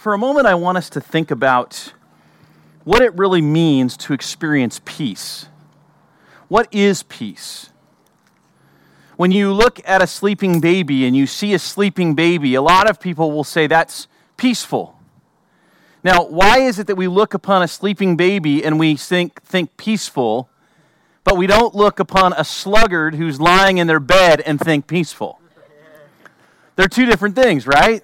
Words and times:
for 0.00 0.14
a 0.14 0.18
moment, 0.18 0.46
I 0.46 0.54
want 0.54 0.78
us 0.78 0.88
to 0.90 1.00
think 1.00 1.30
about 1.30 1.92
what 2.84 3.02
it 3.02 3.14
really 3.18 3.42
means 3.42 3.98
to 3.98 4.14
experience 4.14 4.80
peace. 4.86 5.44
What 6.48 6.68
is 6.72 7.02
peace? 7.02 7.68
When 9.18 9.30
you 9.30 9.52
look 9.52 9.78
at 9.84 10.00
a 10.00 10.06
sleeping 10.06 10.58
baby 10.58 11.04
and 11.04 11.14
you 11.14 11.26
see 11.26 11.52
a 11.52 11.58
sleeping 11.58 12.14
baby, 12.14 12.54
a 12.54 12.62
lot 12.62 12.88
of 12.88 12.98
people 12.98 13.30
will 13.30 13.44
say 13.44 13.66
that's 13.66 14.08
peaceful. 14.38 14.98
Now, 16.02 16.24
why 16.24 16.60
is 16.60 16.78
it 16.78 16.86
that 16.86 16.96
we 16.96 17.06
look 17.06 17.34
upon 17.34 17.62
a 17.62 17.68
sleeping 17.68 18.16
baby 18.16 18.64
and 18.64 18.78
we 18.78 18.96
think, 18.96 19.42
think 19.42 19.76
peaceful, 19.76 20.48
but 21.24 21.36
we 21.36 21.46
don't 21.46 21.74
look 21.74 22.00
upon 22.00 22.32
a 22.38 22.44
sluggard 22.44 23.16
who's 23.16 23.38
lying 23.38 23.76
in 23.76 23.86
their 23.86 24.00
bed 24.00 24.40
and 24.40 24.58
think 24.58 24.86
peaceful? 24.86 25.42
They're 26.76 26.88
two 26.88 27.04
different 27.04 27.36
things, 27.36 27.66
right? 27.66 28.02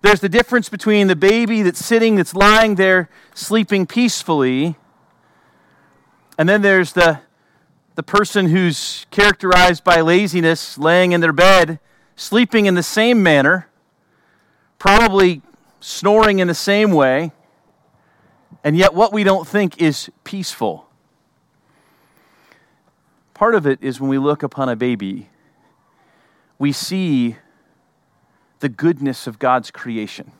There's 0.00 0.20
the 0.20 0.28
difference 0.28 0.68
between 0.68 1.08
the 1.08 1.16
baby 1.16 1.62
that's 1.62 1.84
sitting, 1.84 2.16
that's 2.16 2.34
lying 2.34 2.76
there, 2.76 3.08
sleeping 3.34 3.86
peacefully, 3.86 4.76
and 6.38 6.48
then 6.48 6.62
there's 6.62 6.92
the 6.92 7.20
the 7.98 8.02
person 8.04 8.46
who's 8.50 9.06
characterized 9.10 9.82
by 9.82 10.00
laziness, 10.00 10.78
laying 10.78 11.10
in 11.10 11.20
their 11.20 11.32
bed, 11.32 11.80
sleeping 12.14 12.66
in 12.66 12.76
the 12.76 12.82
same 12.82 13.24
manner, 13.24 13.66
probably 14.78 15.42
snoring 15.80 16.38
in 16.38 16.46
the 16.46 16.54
same 16.54 16.92
way, 16.92 17.32
and 18.62 18.76
yet 18.76 18.94
what 18.94 19.12
we 19.12 19.24
don't 19.24 19.48
think 19.48 19.82
is 19.82 20.10
peaceful. 20.22 20.88
Part 23.34 23.56
of 23.56 23.66
it 23.66 23.80
is 23.82 24.00
when 24.00 24.08
we 24.08 24.18
look 24.18 24.44
upon 24.44 24.68
a 24.68 24.76
baby, 24.76 25.28
we 26.56 26.70
see 26.70 27.34
the 28.60 28.68
goodness 28.68 29.26
of 29.26 29.38
God's 29.38 29.70
creation. 29.70 30.32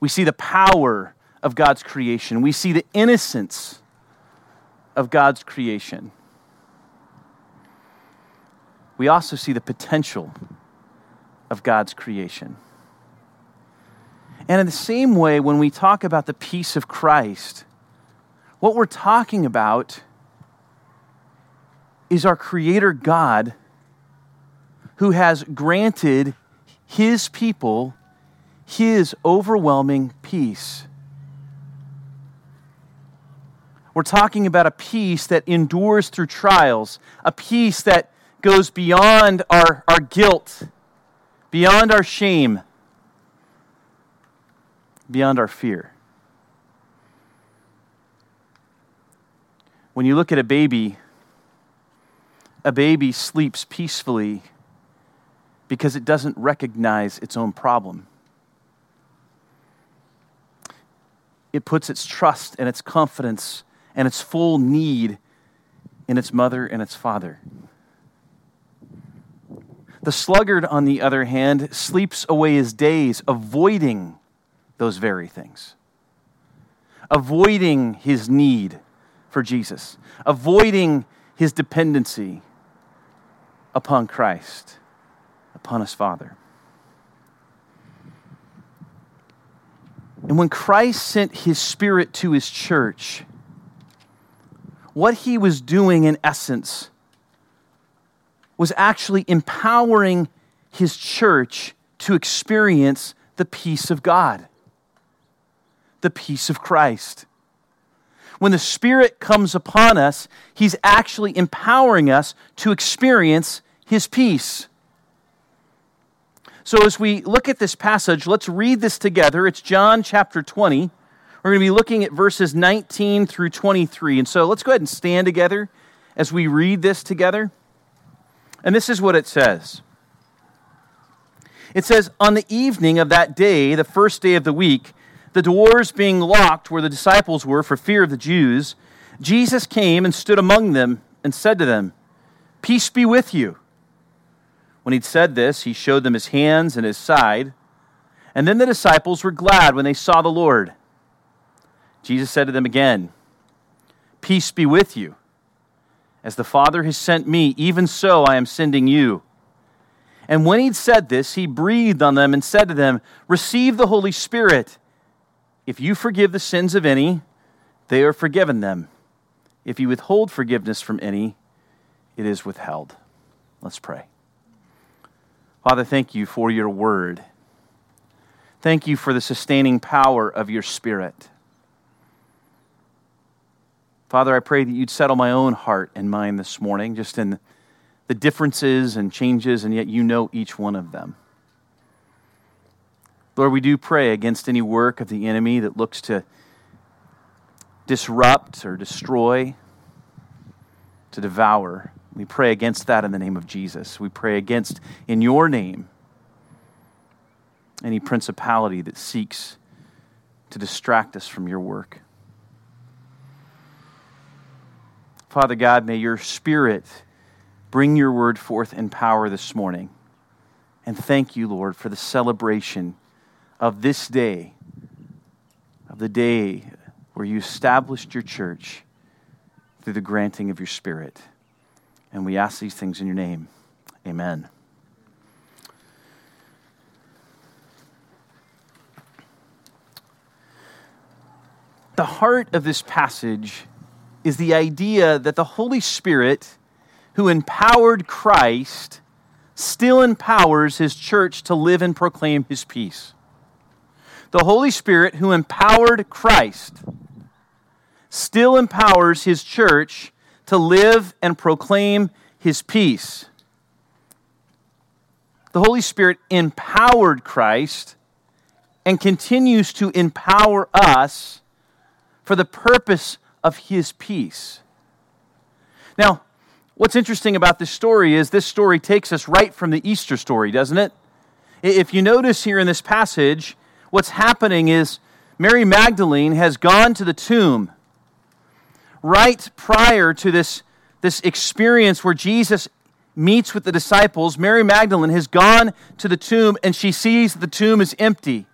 We 0.00 0.08
see 0.08 0.24
the 0.24 0.32
power 0.32 1.14
of 1.42 1.54
God's 1.54 1.82
creation. 1.82 2.42
We 2.42 2.52
see 2.52 2.72
the 2.72 2.84
innocence 2.92 3.80
of 4.94 5.10
God's 5.10 5.42
creation 5.42 6.10
we 8.98 9.08
also 9.08 9.36
see 9.36 9.52
the 9.52 9.60
potential 9.60 10.32
of 11.50 11.62
God's 11.62 11.94
creation. 11.94 12.56
And 14.48 14.60
in 14.60 14.66
the 14.66 14.72
same 14.72 15.14
way, 15.14 15.40
when 15.40 15.58
we 15.58 15.70
talk 15.70 16.04
about 16.04 16.26
the 16.26 16.34
peace 16.34 16.76
of 16.76 16.88
Christ, 16.88 17.64
what 18.60 18.74
we're 18.74 18.86
talking 18.86 19.44
about 19.44 20.02
is 22.08 22.24
our 22.24 22.36
Creator 22.36 22.92
God 22.92 23.54
who 24.96 25.10
has 25.10 25.44
granted 25.44 26.34
His 26.86 27.28
people 27.28 27.94
His 28.64 29.14
overwhelming 29.24 30.12
peace. 30.22 30.86
We're 33.94 34.02
talking 34.02 34.46
about 34.46 34.66
a 34.66 34.70
peace 34.70 35.26
that 35.28 35.44
endures 35.46 36.08
through 36.10 36.26
trials, 36.26 36.98
a 37.24 37.32
peace 37.32 37.80
that 37.82 38.10
goes 38.42 38.68
beyond 38.70 39.42
our, 39.48 39.84
our 39.88 40.00
guilt, 40.00 40.64
beyond 41.50 41.92
our 41.92 42.02
shame, 42.02 42.60
beyond 45.10 45.38
our 45.38 45.48
fear. 45.48 45.92
When 49.94 50.04
you 50.04 50.14
look 50.14 50.30
at 50.30 50.38
a 50.38 50.44
baby, 50.44 50.98
a 52.64 52.72
baby 52.72 53.12
sleeps 53.12 53.64
peacefully 53.68 54.42
because 55.68 55.96
it 55.96 56.04
doesn't 56.04 56.36
recognize 56.36 57.18
its 57.18 57.36
own 57.36 57.52
problem. 57.52 58.06
It 61.52 61.64
puts 61.64 61.88
its 61.88 62.04
trust 62.06 62.56
and 62.58 62.68
its 62.68 62.82
confidence 62.82 63.64
and 63.94 64.06
its 64.06 64.20
full 64.20 64.58
need 64.58 65.18
in 66.06 66.18
its 66.18 66.32
mother 66.32 66.66
and 66.66 66.82
its 66.82 66.94
father. 66.94 67.40
The 70.02 70.12
sluggard, 70.12 70.64
on 70.66 70.84
the 70.84 71.00
other 71.00 71.24
hand, 71.24 71.74
sleeps 71.74 72.26
away 72.28 72.54
his 72.54 72.72
days, 72.72 73.22
avoiding 73.26 74.18
those 74.78 74.98
very 74.98 75.26
things, 75.26 75.74
avoiding 77.10 77.94
his 77.94 78.28
need 78.28 78.78
for 79.30 79.42
Jesus, 79.42 79.98
avoiding 80.24 81.06
his 81.34 81.52
dependency 81.52 82.42
upon 83.74 84.06
Christ, 84.06 84.78
upon 85.56 85.80
his 85.80 85.92
Father. 85.92 86.36
And 90.28 90.38
when 90.38 90.48
Christ 90.48 91.06
sent 91.06 91.38
his 91.38 91.58
Spirit 91.58 92.12
to 92.14 92.32
his 92.32 92.48
church, 92.48 93.24
what 94.92 95.14
he 95.14 95.36
was 95.36 95.60
doing 95.60 96.04
in 96.04 96.18
essence 96.22 96.90
was 98.56 98.72
actually 98.76 99.24
empowering 99.28 100.28
his 100.70 100.96
church 100.96 101.74
to 101.98 102.14
experience 102.14 103.14
the 103.36 103.44
peace 103.44 103.90
of 103.90 104.02
God, 104.02 104.46
the 106.00 106.10
peace 106.10 106.48
of 106.48 106.60
Christ. 106.60 107.26
When 108.38 108.52
the 108.52 108.58
Spirit 108.58 109.20
comes 109.20 109.54
upon 109.54 109.96
us, 109.96 110.28
he's 110.54 110.76
actually 110.82 111.36
empowering 111.36 112.10
us 112.10 112.34
to 112.56 112.72
experience 112.72 113.62
his 113.86 114.06
peace. 114.06 114.68
So, 116.66 116.84
as 116.84 116.98
we 116.98 117.22
look 117.22 117.48
at 117.48 117.60
this 117.60 117.76
passage, 117.76 118.26
let's 118.26 118.48
read 118.48 118.80
this 118.80 118.98
together. 118.98 119.46
It's 119.46 119.60
John 119.60 120.02
chapter 120.02 120.42
20. 120.42 120.90
We're 121.44 121.50
going 121.52 121.60
to 121.60 121.64
be 121.64 121.70
looking 121.70 122.02
at 122.02 122.10
verses 122.10 122.56
19 122.56 123.28
through 123.28 123.50
23. 123.50 124.18
And 124.18 124.26
so 124.26 124.46
let's 124.46 124.64
go 124.64 124.72
ahead 124.72 124.80
and 124.80 124.88
stand 124.88 125.26
together 125.26 125.68
as 126.16 126.32
we 126.32 126.48
read 126.48 126.82
this 126.82 127.04
together. 127.04 127.52
And 128.64 128.74
this 128.74 128.88
is 128.88 129.00
what 129.00 129.14
it 129.14 129.28
says 129.28 129.80
It 131.72 131.84
says, 131.84 132.10
On 132.18 132.34
the 132.34 132.44
evening 132.48 132.98
of 132.98 133.10
that 133.10 133.36
day, 133.36 133.76
the 133.76 133.84
first 133.84 134.20
day 134.20 134.34
of 134.34 134.42
the 134.42 134.52
week, 134.52 134.92
the 135.34 135.42
doors 135.42 135.92
being 135.92 136.18
locked 136.18 136.68
where 136.68 136.82
the 136.82 136.90
disciples 136.90 137.46
were 137.46 137.62
for 137.62 137.76
fear 137.76 138.02
of 138.02 138.10
the 138.10 138.16
Jews, 138.16 138.74
Jesus 139.20 139.66
came 139.66 140.04
and 140.04 140.12
stood 140.12 140.40
among 140.40 140.72
them 140.72 141.00
and 141.22 141.32
said 141.32 141.60
to 141.60 141.64
them, 141.64 141.92
Peace 142.60 142.90
be 142.90 143.06
with 143.06 143.32
you. 143.32 143.56
When 144.86 144.92
he'd 144.92 145.04
said 145.04 145.34
this, 145.34 145.64
he 145.64 145.72
showed 145.72 146.04
them 146.04 146.14
his 146.14 146.28
hands 146.28 146.76
and 146.76 146.86
his 146.86 146.96
side. 146.96 147.52
And 148.36 148.46
then 148.46 148.58
the 148.58 148.66
disciples 148.66 149.24
were 149.24 149.32
glad 149.32 149.74
when 149.74 149.84
they 149.84 149.92
saw 149.92 150.22
the 150.22 150.28
Lord. 150.28 150.74
Jesus 152.04 152.30
said 152.30 152.46
to 152.46 152.52
them 152.52 152.64
again, 152.64 153.12
Peace 154.20 154.52
be 154.52 154.64
with 154.64 154.96
you. 154.96 155.16
As 156.22 156.36
the 156.36 156.44
Father 156.44 156.84
has 156.84 156.96
sent 156.96 157.26
me, 157.26 157.52
even 157.56 157.88
so 157.88 158.22
I 158.22 158.36
am 158.36 158.46
sending 158.46 158.86
you. 158.86 159.22
And 160.28 160.46
when 160.46 160.60
he'd 160.60 160.76
said 160.76 161.08
this, 161.08 161.34
he 161.34 161.48
breathed 161.48 162.00
on 162.00 162.14
them 162.14 162.32
and 162.32 162.44
said 162.44 162.68
to 162.68 162.74
them, 162.74 163.00
Receive 163.26 163.78
the 163.78 163.88
Holy 163.88 164.12
Spirit. 164.12 164.78
If 165.66 165.80
you 165.80 165.96
forgive 165.96 166.30
the 166.30 166.38
sins 166.38 166.76
of 166.76 166.86
any, 166.86 167.22
they 167.88 168.04
are 168.04 168.12
forgiven 168.12 168.60
them. 168.60 168.86
If 169.64 169.80
you 169.80 169.88
withhold 169.88 170.30
forgiveness 170.30 170.80
from 170.80 171.00
any, 171.02 171.34
it 172.16 172.24
is 172.24 172.44
withheld. 172.44 172.94
Let's 173.60 173.80
pray. 173.80 174.04
Father, 175.68 175.82
thank 175.82 176.14
you 176.14 176.26
for 176.26 176.48
your 176.48 176.68
word. 176.68 177.24
Thank 178.60 178.86
you 178.86 178.96
for 178.96 179.12
the 179.12 179.20
sustaining 179.20 179.80
power 179.80 180.28
of 180.28 180.48
your 180.48 180.62
Spirit. 180.62 181.28
Father, 184.08 184.36
I 184.36 184.38
pray 184.38 184.62
that 184.62 184.70
you'd 184.70 184.90
settle 184.90 185.16
my 185.16 185.32
own 185.32 185.54
heart 185.54 185.90
and 185.96 186.08
mind 186.08 186.38
this 186.38 186.60
morning, 186.60 186.94
just 186.94 187.18
in 187.18 187.40
the 188.06 188.14
differences 188.14 188.96
and 188.96 189.10
changes, 189.10 189.64
and 189.64 189.74
yet 189.74 189.88
you 189.88 190.04
know 190.04 190.30
each 190.32 190.56
one 190.56 190.76
of 190.76 190.92
them. 190.92 191.16
Lord, 193.36 193.50
we 193.50 193.60
do 193.60 193.76
pray 193.76 194.12
against 194.12 194.48
any 194.48 194.62
work 194.62 195.00
of 195.00 195.08
the 195.08 195.26
enemy 195.26 195.58
that 195.58 195.76
looks 195.76 196.00
to 196.02 196.22
disrupt 197.88 198.64
or 198.64 198.76
destroy, 198.76 199.56
to 201.10 201.20
devour. 201.20 201.90
We 202.16 202.24
pray 202.24 202.50
against 202.50 202.86
that 202.86 203.04
in 203.04 203.12
the 203.12 203.18
name 203.18 203.36
of 203.36 203.46
Jesus. 203.46 204.00
We 204.00 204.08
pray 204.08 204.38
against, 204.38 204.80
in 205.06 205.20
your 205.20 205.50
name, 205.50 205.88
any 207.84 208.00
principality 208.00 208.80
that 208.80 208.96
seeks 208.96 209.58
to 210.48 210.58
distract 210.58 211.14
us 211.14 211.28
from 211.28 211.46
your 211.46 211.60
work. 211.60 212.00
Father 215.28 215.54
God, 215.54 215.84
may 215.84 215.96
your 215.96 216.16
Spirit 216.16 216.86
bring 217.70 217.96
your 217.96 218.10
word 218.10 218.38
forth 218.38 218.72
in 218.72 218.88
power 218.88 219.28
this 219.28 219.54
morning. 219.54 219.90
And 220.86 220.96
thank 220.96 221.36
you, 221.36 221.46
Lord, 221.46 221.76
for 221.76 221.90
the 221.90 221.96
celebration 221.96 222.96
of 223.60 223.82
this 223.82 224.08
day, 224.08 224.54
of 225.90 225.98
the 225.98 226.08
day 226.08 226.64
where 227.12 227.26
you 227.26 227.36
established 227.36 228.14
your 228.14 228.22
church 228.22 228.84
through 229.82 229.92
the 229.92 230.00
granting 230.00 230.48
of 230.48 230.58
your 230.58 230.66
Spirit. 230.66 231.20
And 232.12 232.24
we 232.24 232.36
ask 232.36 232.60
these 232.60 232.74
things 232.74 233.00
in 233.00 233.06
your 233.06 233.16
name. 233.16 233.48
Amen. 234.06 234.48
the 241.96 242.04
heart 242.04 242.54
of 242.54 242.62
this 242.62 242.82
passage 242.82 243.64
is 244.22 244.36
the 244.36 244.54
idea 244.54 245.18
that 245.18 245.34
the 245.34 245.44
Holy 245.44 245.80
Spirit, 245.80 246.58
who 247.14 247.28
empowered 247.28 248.06
Christ, 248.06 249.00
still 249.54 250.02
empowers 250.02 250.78
his 250.78 250.94
church 250.94 251.42
to 251.44 251.54
live 251.54 251.80
and 251.80 251.96
proclaim 251.96 252.44
his 252.48 252.64
peace. 252.64 253.14
The 254.30 254.44
Holy 254.44 254.70
Spirit, 254.70 255.16
who 255.16 255.32
empowered 255.32 256.10
Christ, 256.10 256.82
still 258.10 258.56
empowers 258.56 259.24
his 259.24 259.42
church 259.42 260.12
to 260.46 260.56
live 260.56 261.14
and 261.20 261.36
proclaim 261.36 262.10
his 262.38 262.62
peace. 262.62 263.26
The 265.52 265.60
Holy 265.60 265.80
Spirit 265.80 266.18
empowered 266.30 267.24
Christ 267.24 267.96
and 268.84 269.00
continues 269.00 269.72
to 269.74 269.90
empower 269.90 270.68
us 270.72 271.40
for 272.22 272.36
the 272.36 272.44
purpose 272.44 273.18
of 273.42 273.56
his 273.56 273.92
peace. 273.92 274.60
Now, 275.98 276.22
what's 276.74 276.94
interesting 276.94 277.36
about 277.36 277.58
this 277.58 277.70
story 277.70 278.14
is 278.14 278.30
this 278.30 278.46
story 278.46 278.78
takes 278.78 279.12
us 279.12 279.28
right 279.28 279.54
from 279.54 279.70
the 279.70 279.80
Easter 279.88 280.16
story, 280.16 280.50
doesn't 280.50 280.78
it? 280.78 280.92
If 281.62 281.94
you 281.94 282.02
notice 282.02 282.44
here 282.44 282.58
in 282.58 282.66
this 282.66 282.82
passage, 282.82 283.56
what's 283.90 284.10
happening 284.10 284.68
is 284.68 284.98
Mary 285.38 285.64
Magdalene 285.64 286.32
has 286.32 286.56
gone 286.56 286.94
to 286.94 287.04
the 287.04 287.14
tomb 287.14 287.72
right 289.06 289.48
prior 289.56 290.12
to 290.12 290.30
this, 290.30 290.62
this 291.00 291.20
experience 291.20 292.02
where 292.02 292.14
Jesus 292.14 292.68
meets 293.14 293.54
with 293.54 293.64
the 293.64 293.72
disciples. 293.72 294.36
Mary 294.36 294.64
Magdalene 294.64 295.10
has 295.10 295.26
gone 295.26 295.72
to 295.98 296.08
the 296.08 296.16
tomb 296.16 296.56
and 296.62 296.74
she 296.74 296.92
sees 296.92 297.34
the 297.34 297.46
tomb 297.46 297.80
is 297.80 297.94
empty. 297.98 298.46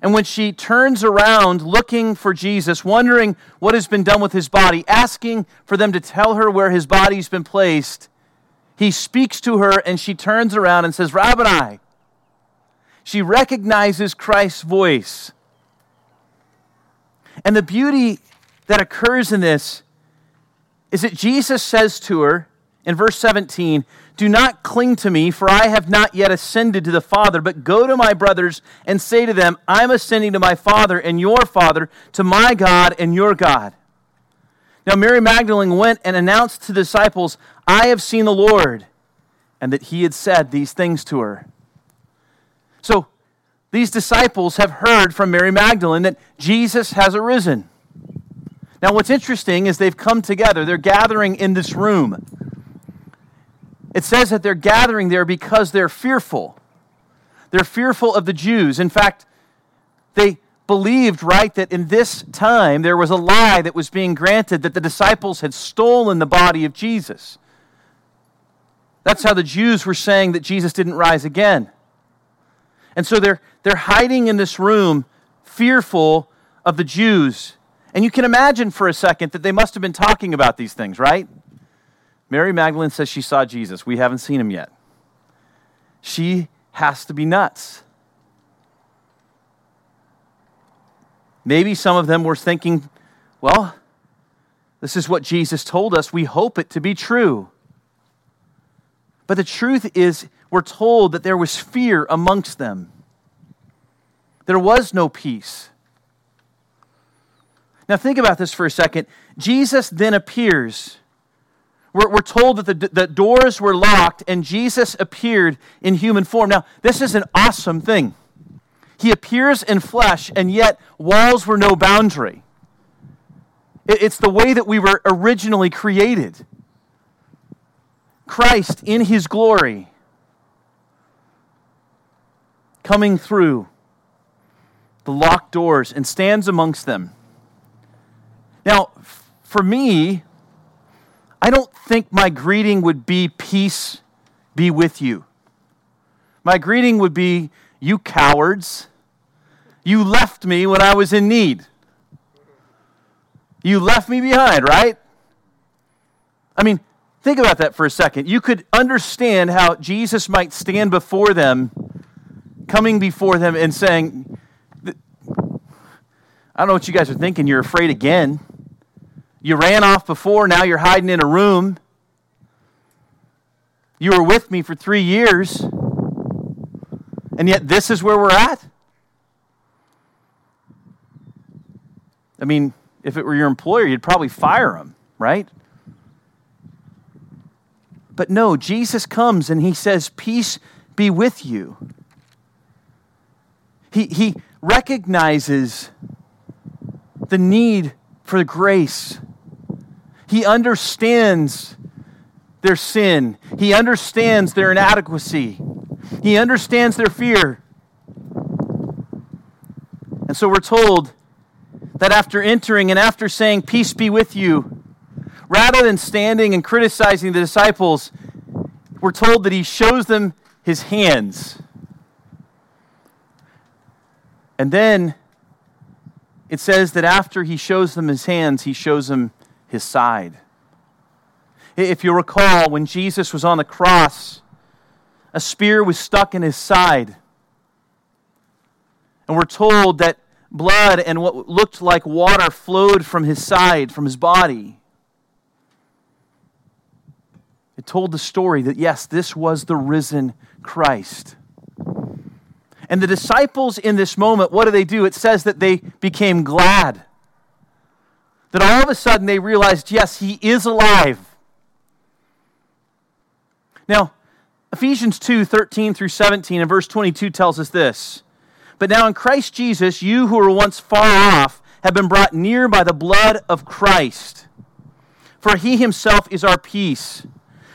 And 0.00 0.14
when 0.14 0.24
she 0.24 0.52
turns 0.52 1.02
around 1.02 1.62
looking 1.62 2.14
for 2.14 2.32
Jesus, 2.32 2.84
wondering 2.84 3.36
what 3.58 3.74
has 3.74 3.88
been 3.88 4.04
done 4.04 4.20
with 4.20 4.32
his 4.32 4.48
body, 4.48 4.84
asking 4.86 5.46
for 5.64 5.76
them 5.76 5.92
to 5.92 6.00
tell 6.00 6.34
her 6.34 6.50
where 6.50 6.70
his 6.70 6.86
body's 6.86 7.28
been 7.28 7.44
placed, 7.44 8.08
he 8.76 8.90
speaks 8.90 9.40
to 9.42 9.58
her 9.58 9.80
and 9.80 9.98
she 9.98 10.14
turns 10.14 10.54
around 10.54 10.84
and 10.84 10.94
says, 10.94 11.12
Rabboni. 11.12 11.78
She 13.04 13.22
recognizes 13.22 14.14
Christ's 14.14 14.62
voice. 14.62 15.32
And 17.44 17.56
the 17.56 17.62
beauty 17.62 18.18
that 18.66 18.80
occurs 18.80 19.32
in 19.32 19.40
this 19.40 19.82
is 20.90 21.02
that 21.02 21.14
Jesus 21.14 21.62
says 21.62 21.98
to 22.00 22.20
her 22.22 22.48
in 22.84 22.94
verse 22.94 23.16
17, 23.16 23.84
do 24.16 24.28
not 24.28 24.62
cling 24.62 24.96
to 24.96 25.10
me, 25.10 25.30
for 25.30 25.50
I 25.50 25.68
have 25.68 25.88
not 25.88 26.14
yet 26.14 26.30
ascended 26.30 26.84
to 26.84 26.90
the 26.90 27.00
Father, 27.00 27.40
but 27.40 27.64
go 27.64 27.86
to 27.86 27.96
my 27.96 28.12
brothers 28.12 28.60
and 28.86 29.00
say 29.00 29.24
to 29.24 29.32
them, 29.32 29.56
I'm 29.66 29.90
ascending 29.90 30.34
to 30.34 30.38
my 30.38 30.54
Father 30.54 30.98
and 30.98 31.18
your 31.18 31.46
Father, 31.46 31.88
to 32.12 32.22
my 32.22 32.54
God 32.54 32.94
and 32.98 33.14
your 33.14 33.34
God. 33.34 33.72
Now, 34.86 34.96
Mary 34.96 35.20
Magdalene 35.20 35.76
went 35.76 36.00
and 36.04 36.16
announced 36.16 36.62
to 36.62 36.72
the 36.72 36.80
disciples, 36.80 37.38
I 37.66 37.86
have 37.86 38.02
seen 38.02 38.24
the 38.24 38.34
Lord, 38.34 38.86
and 39.60 39.72
that 39.72 39.84
he 39.84 40.02
had 40.02 40.12
said 40.12 40.50
these 40.50 40.72
things 40.72 41.04
to 41.04 41.20
her. 41.20 41.46
So, 42.82 43.06
these 43.70 43.90
disciples 43.90 44.58
have 44.58 44.70
heard 44.70 45.14
from 45.14 45.30
Mary 45.30 45.50
Magdalene 45.50 46.02
that 46.02 46.18
Jesus 46.36 46.92
has 46.92 47.14
arisen. 47.14 47.70
Now, 48.82 48.92
what's 48.92 49.10
interesting 49.10 49.68
is 49.68 49.78
they've 49.78 49.96
come 49.96 50.20
together, 50.20 50.64
they're 50.64 50.76
gathering 50.76 51.36
in 51.36 51.54
this 51.54 51.72
room. 51.72 52.26
It 53.94 54.02
says 54.02 54.30
that 54.30 54.42
they're 54.42 54.54
gathering 54.54 55.08
there 55.08 55.24
because 55.24 55.70
they're 55.70 55.88
fearful. 55.88 56.58
They're 57.50 57.64
fearful 57.64 58.14
of 58.14 58.24
the 58.24 58.32
Jews. 58.32 58.80
In 58.80 58.88
fact, 58.88 59.24
they 60.14 60.38
believed, 60.66 61.22
right, 61.22 61.54
that 61.54 61.70
in 61.70 61.88
this 61.88 62.24
time 62.32 62.82
there 62.82 62.96
was 62.96 63.10
a 63.10 63.16
lie 63.16 63.62
that 63.62 63.74
was 63.74 63.88
being 63.88 64.14
granted 64.14 64.62
that 64.62 64.74
the 64.74 64.80
disciples 64.80 65.42
had 65.42 65.54
stolen 65.54 66.18
the 66.18 66.26
body 66.26 66.64
of 66.64 66.72
Jesus. 66.72 67.38
That's 69.04 69.22
how 69.22 69.34
the 69.34 69.42
Jews 69.42 69.84
were 69.84 69.94
saying 69.94 70.32
that 70.32 70.40
Jesus 70.40 70.72
didn't 70.72 70.94
rise 70.94 71.24
again. 71.24 71.70
And 72.96 73.06
so 73.06 73.20
they're, 73.20 73.40
they're 73.62 73.76
hiding 73.76 74.28
in 74.28 74.38
this 74.38 74.58
room, 74.58 75.04
fearful 75.44 76.30
of 76.64 76.76
the 76.76 76.84
Jews. 76.84 77.56
And 77.94 78.04
you 78.04 78.10
can 78.10 78.24
imagine 78.24 78.70
for 78.70 78.88
a 78.88 78.94
second 78.94 79.32
that 79.32 79.42
they 79.42 79.52
must 79.52 79.74
have 79.74 79.80
been 79.80 79.92
talking 79.92 80.32
about 80.32 80.56
these 80.56 80.72
things, 80.72 80.98
right? 80.98 81.28
Mary 82.30 82.52
Magdalene 82.52 82.90
says 82.90 83.08
she 83.08 83.20
saw 83.20 83.44
Jesus. 83.44 83.84
We 83.84 83.98
haven't 83.98 84.18
seen 84.18 84.40
him 84.40 84.50
yet. 84.50 84.70
She 86.00 86.48
has 86.72 87.04
to 87.04 87.14
be 87.14 87.26
nuts. 87.26 87.82
Maybe 91.44 91.74
some 91.74 91.96
of 91.96 92.06
them 92.06 92.24
were 92.24 92.36
thinking, 92.36 92.88
well, 93.40 93.74
this 94.80 94.96
is 94.96 95.08
what 95.08 95.22
Jesus 95.22 95.64
told 95.64 95.94
us. 95.94 96.12
We 96.12 96.24
hope 96.24 96.58
it 96.58 96.70
to 96.70 96.80
be 96.80 96.94
true. 96.94 97.50
But 99.26 99.34
the 99.34 99.44
truth 99.44 99.90
is, 99.96 100.28
we're 100.50 100.62
told 100.62 101.12
that 101.12 101.22
there 101.22 101.36
was 101.36 101.56
fear 101.56 102.06
amongst 102.08 102.58
them. 102.58 102.92
There 104.46 104.58
was 104.58 104.92
no 104.92 105.08
peace. 105.08 105.70
Now, 107.92 107.98
think 107.98 108.16
about 108.16 108.38
this 108.38 108.54
for 108.54 108.64
a 108.64 108.70
second. 108.70 109.06
Jesus 109.36 109.90
then 109.90 110.14
appears 110.14 110.96
we're, 111.92 112.08
we're 112.08 112.22
told 112.22 112.56
that 112.56 112.80
the, 112.80 112.88
the 112.88 113.06
doors 113.06 113.60
were 113.60 113.76
locked 113.76 114.22
and 114.26 114.42
Jesus 114.42 114.96
appeared 114.98 115.58
in 115.82 115.96
human 115.96 116.24
form. 116.24 116.48
Now, 116.48 116.64
this 116.80 117.02
is 117.02 117.14
an 117.14 117.24
awesome 117.34 117.82
thing. 117.82 118.14
He 118.98 119.10
appears 119.10 119.62
in 119.62 119.80
flesh, 119.80 120.32
and 120.34 120.50
yet 120.50 120.80
walls 120.96 121.46
were 121.46 121.58
no 121.58 121.76
boundary. 121.76 122.42
It's 123.86 124.16
the 124.16 124.30
way 124.30 124.54
that 124.54 124.66
we 124.66 124.78
were 124.78 125.02
originally 125.04 125.68
created. 125.68 126.46
Christ 128.26 128.82
in 128.84 129.02
his 129.02 129.26
glory 129.26 129.88
coming 132.82 133.18
through 133.18 133.68
the 135.04 135.12
locked 135.12 135.52
doors 135.52 135.92
and 135.92 136.06
stands 136.06 136.48
amongst 136.48 136.86
them. 136.86 137.12
Now, 138.64 138.90
for 139.42 139.62
me, 139.62 140.22
I 141.40 141.50
don't 141.50 141.72
think 141.74 142.12
my 142.12 142.30
greeting 142.30 142.82
would 142.82 143.04
be 143.04 143.28
peace 143.28 143.98
be 144.54 144.70
with 144.70 145.00
you. 145.00 145.24
My 146.44 146.58
greeting 146.58 146.98
would 146.98 147.14
be, 147.14 147.50
you 147.80 147.98
cowards. 147.98 148.88
You 149.84 150.04
left 150.04 150.44
me 150.44 150.66
when 150.66 150.80
I 150.80 150.94
was 150.94 151.12
in 151.12 151.28
need. 151.28 151.66
You 153.62 153.80
left 153.80 154.08
me 154.08 154.20
behind, 154.20 154.64
right? 154.64 154.98
I 156.56 156.62
mean, 156.62 156.80
think 157.22 157.38
about 157.38 157.58
that 157.58 157.74
for 157.74 157.86
a 157.86 157.90
second. 157.90 158.28
You 158.28 158.40
could 158.40 158.66
understand 158.72 159.50
how 159.50 159.76
Jesus 159.76 160.28
might 160.28 160.52
stand 160.52 160.90
before 160.90 161.32
them, 161.32 161.70
coming 162.68 162.98
before 162.98 163.38
them 163.38 163.56
and 163.56 163.72
saying, 163.72 164.38
I 164.84 164.92
don't 166.58 166.68
know 166.68 166.74
what 166.74 166.86
you 166.86 166.94
guys 166.94 167.08
are 167.08 167.14
thinking. 167.14 167.46
You're 167.46 167.60
afraid 167.60 167.90
again. 167.90 168.40
You 169.42 169.56
ran 169.56 169.82
off 169.82 170.06
before, 170.06 170.46
now 170.46 170.62
you're 170.62 170.78
hiding 170.78 171.10
in 171.10 171.20
a 171.20 171.26
room. 171.26 171.78
You 173.98 174.12
were 174.12 174.22
with 174.22 174.52
me 174.52 174.62
for 174.62 174.76
three 174.76 175.02
years, 175.02 175.60
and 177.36 177.48
yet 177.48 177.66
this 177.66 177.90
is 177.90 178.04
where 178.04 178.16
we're 178.16 178.30
at? 178.30 178.64
I 182.40 182.44
mean, 182.44 182.72
if 183.02 183.16
it 183.16 183.24
were 183.24 183.34
your 183.34 183.48
employer, 183.48 183.84
you'd 183.84 184.02
probably 184.02 184.28
fire 184.28 184.76
him, 184.76 184.94
right? 185.18 185.48
But 188.14 188.30
no, 188.30 188.56
Jesus 188.56 189.06
comes 189.06 189.50
and 189.50 189.60
he 189.60 189.74
says, 189.74 190.10
Peace 190.10 190.60
be 190.94 191.10
with 191.10 191.44
you. 191.44 191.76
He, 193.92 194.06
he 194.06 194.34
recognizes 194.60 195.90
the 197.28 197.38
need 197.38 197.94
for 198.22 198.42
grace 198.44 199.18
he 200.28 200.44
understands 200.44 201.76
their 202.62 202.76
sin, 202.76 203.36
He 203.58 203.74
understands 203.74 204.54
their 204.54 204.70
inadequacy, 204.70 205.58
He 206.22 206.36
understands 206.36 206.96
their 206.96 207.08
fear. 207.08 207.62
And 210.28 210.36
so 210.36 210.48
we're 210.48 210.60
told 210.60 211.12
that 211.96 212.12
after 212.12 212.40
entering 212.40 212.90
and 212.90 212.98
after 212.98 213.28
saying, 213.28 213.62
Peace 213.62 213.92
be 213.92 214.08
with 214.08 214.34
you, 214.34 214.82
rather 215.48 215.82
than 215.82 215.98
standing 215.98 216.54
and 216.54 216.64
criticizing 216.64 217.32
the 217.32 217.40
disciples, 217.40 218.10
we're 219.00 219.12
told 219.12 219.44
that 219.44 219.52
he 219.52 219.62
shows 219.62 220.06
them 220.06 220.32
his 220.62 220.84
hands. 220.84 221.60
And 224.58 224.70
then 224.70 225.16
it 226.48 226.60
says 226.60 226.92
that 226.92 227.04
after 227.04 227.42
he 227.42 227.56
shows 227.56 227.94
them 227.94 228.08
his 228.08 228.26
hands, 228.26 228.62
he 228.62 228.72
shows 228.72 229.08
them 229.08 229.32
his 229.72 229.82
side. 229.82 230.38
If 231.76 232.04
you 232.04 232.12
recall, 232.12 232.70
when 232.70 232.84
Jesus 232.84 233.32
was 233.32 233.44
on 233.44 233.56
the 233.56 233.64
cross, 233.64 234.42
a 235.32 235.40
spear 235.40 235.82
was 235.82 235.98
stuck 235.98 236.34
in 236.34 236.42
his 236.42 236.56
side. 236.56 237.16
And 239.26 239.36
we're 239.36 239.44
told 239.44 239.96
that 239.98 240.18
blood 240.50 241.00
and 241.00 241.22
what 241.22 241.48
looked 241.48 241.80
like 241.80 242.04
water 242.04 242.50
flowed 242.50 243.06
from 243.06 243.24
his 243.24 243.44
side, 243.44 243.90
from 243.90 244.04
his 244.04 244.16
body. 244.16 244.78
It 247.78 247.86
told 247.86 248.12
the 248.12 248.18
story 248.18 248.60
that, 248.62 248.76
yes, 248.76 249.06
this 249.06 249.34
was 249.34 249.64
the 249.64 249.76
risen 249.76 250.34
Christ. 250.62 251.36
And 252.90 253.00
the 253.00 253.06
disciples 253.06 253.78
in 253.78 253.96
this 253.96 254.18
moment, 254.18 254.52
what 254.52 254.66
do 254.66 254.70
they 254.70 254.84
do? 254.84 255.06
It 255.06 255.14
says 255.14 255.44
that 255.44 255.60
they 255.60 255.76
became 256.00 256.44
glad. 256.44 257.06
That 258.52 258.62
all 258.62 258.82
of 258.82 258.88
a 258.88 258.94
sudden 258.94 259.26
they 259.26 259.38
realized, 259.38 259.90
yes, 259.90 260.20
he 260.20 260.38
is 260.40 260.64
alive. 260.64 261.18
Now, 263.88 264.12
Ephesians 264.72 265.18
2 265.18 265.44
13 265.44 265.92
through 265.92 266.08
17 266.08 266.60
and 266.60 266.68
verse 266.68 266.86
22 266.86 267.30
tells 267.30 267.58
us 267.58 267.70
this. 267.70 268.22
But 268.78 268.90
now 268.90 269.06
in 269.06 269.14
Christ 269.14 269.54
Jesus, 269.54 270.02
you 270.02 270.28
who 270.28 270.36
were 270.36 270.50
once 270.50 270.80
far 270.80 271.04
off 271.04 271.62
have 271.82 271.94
been 271.94 272.08
brought 272.08 272.32
near 272.32 272.68
by 272.68 272.84
the 272.84 272.92
blood 272.92 273.38
of 273.48 273.64
Christ. 273.64 274.46
For 275.40 275.56
he 275.56 275.76
himself 275.76 276.28
is 276.30 276.44
our 276.44 276.58
peace 276.58 277.26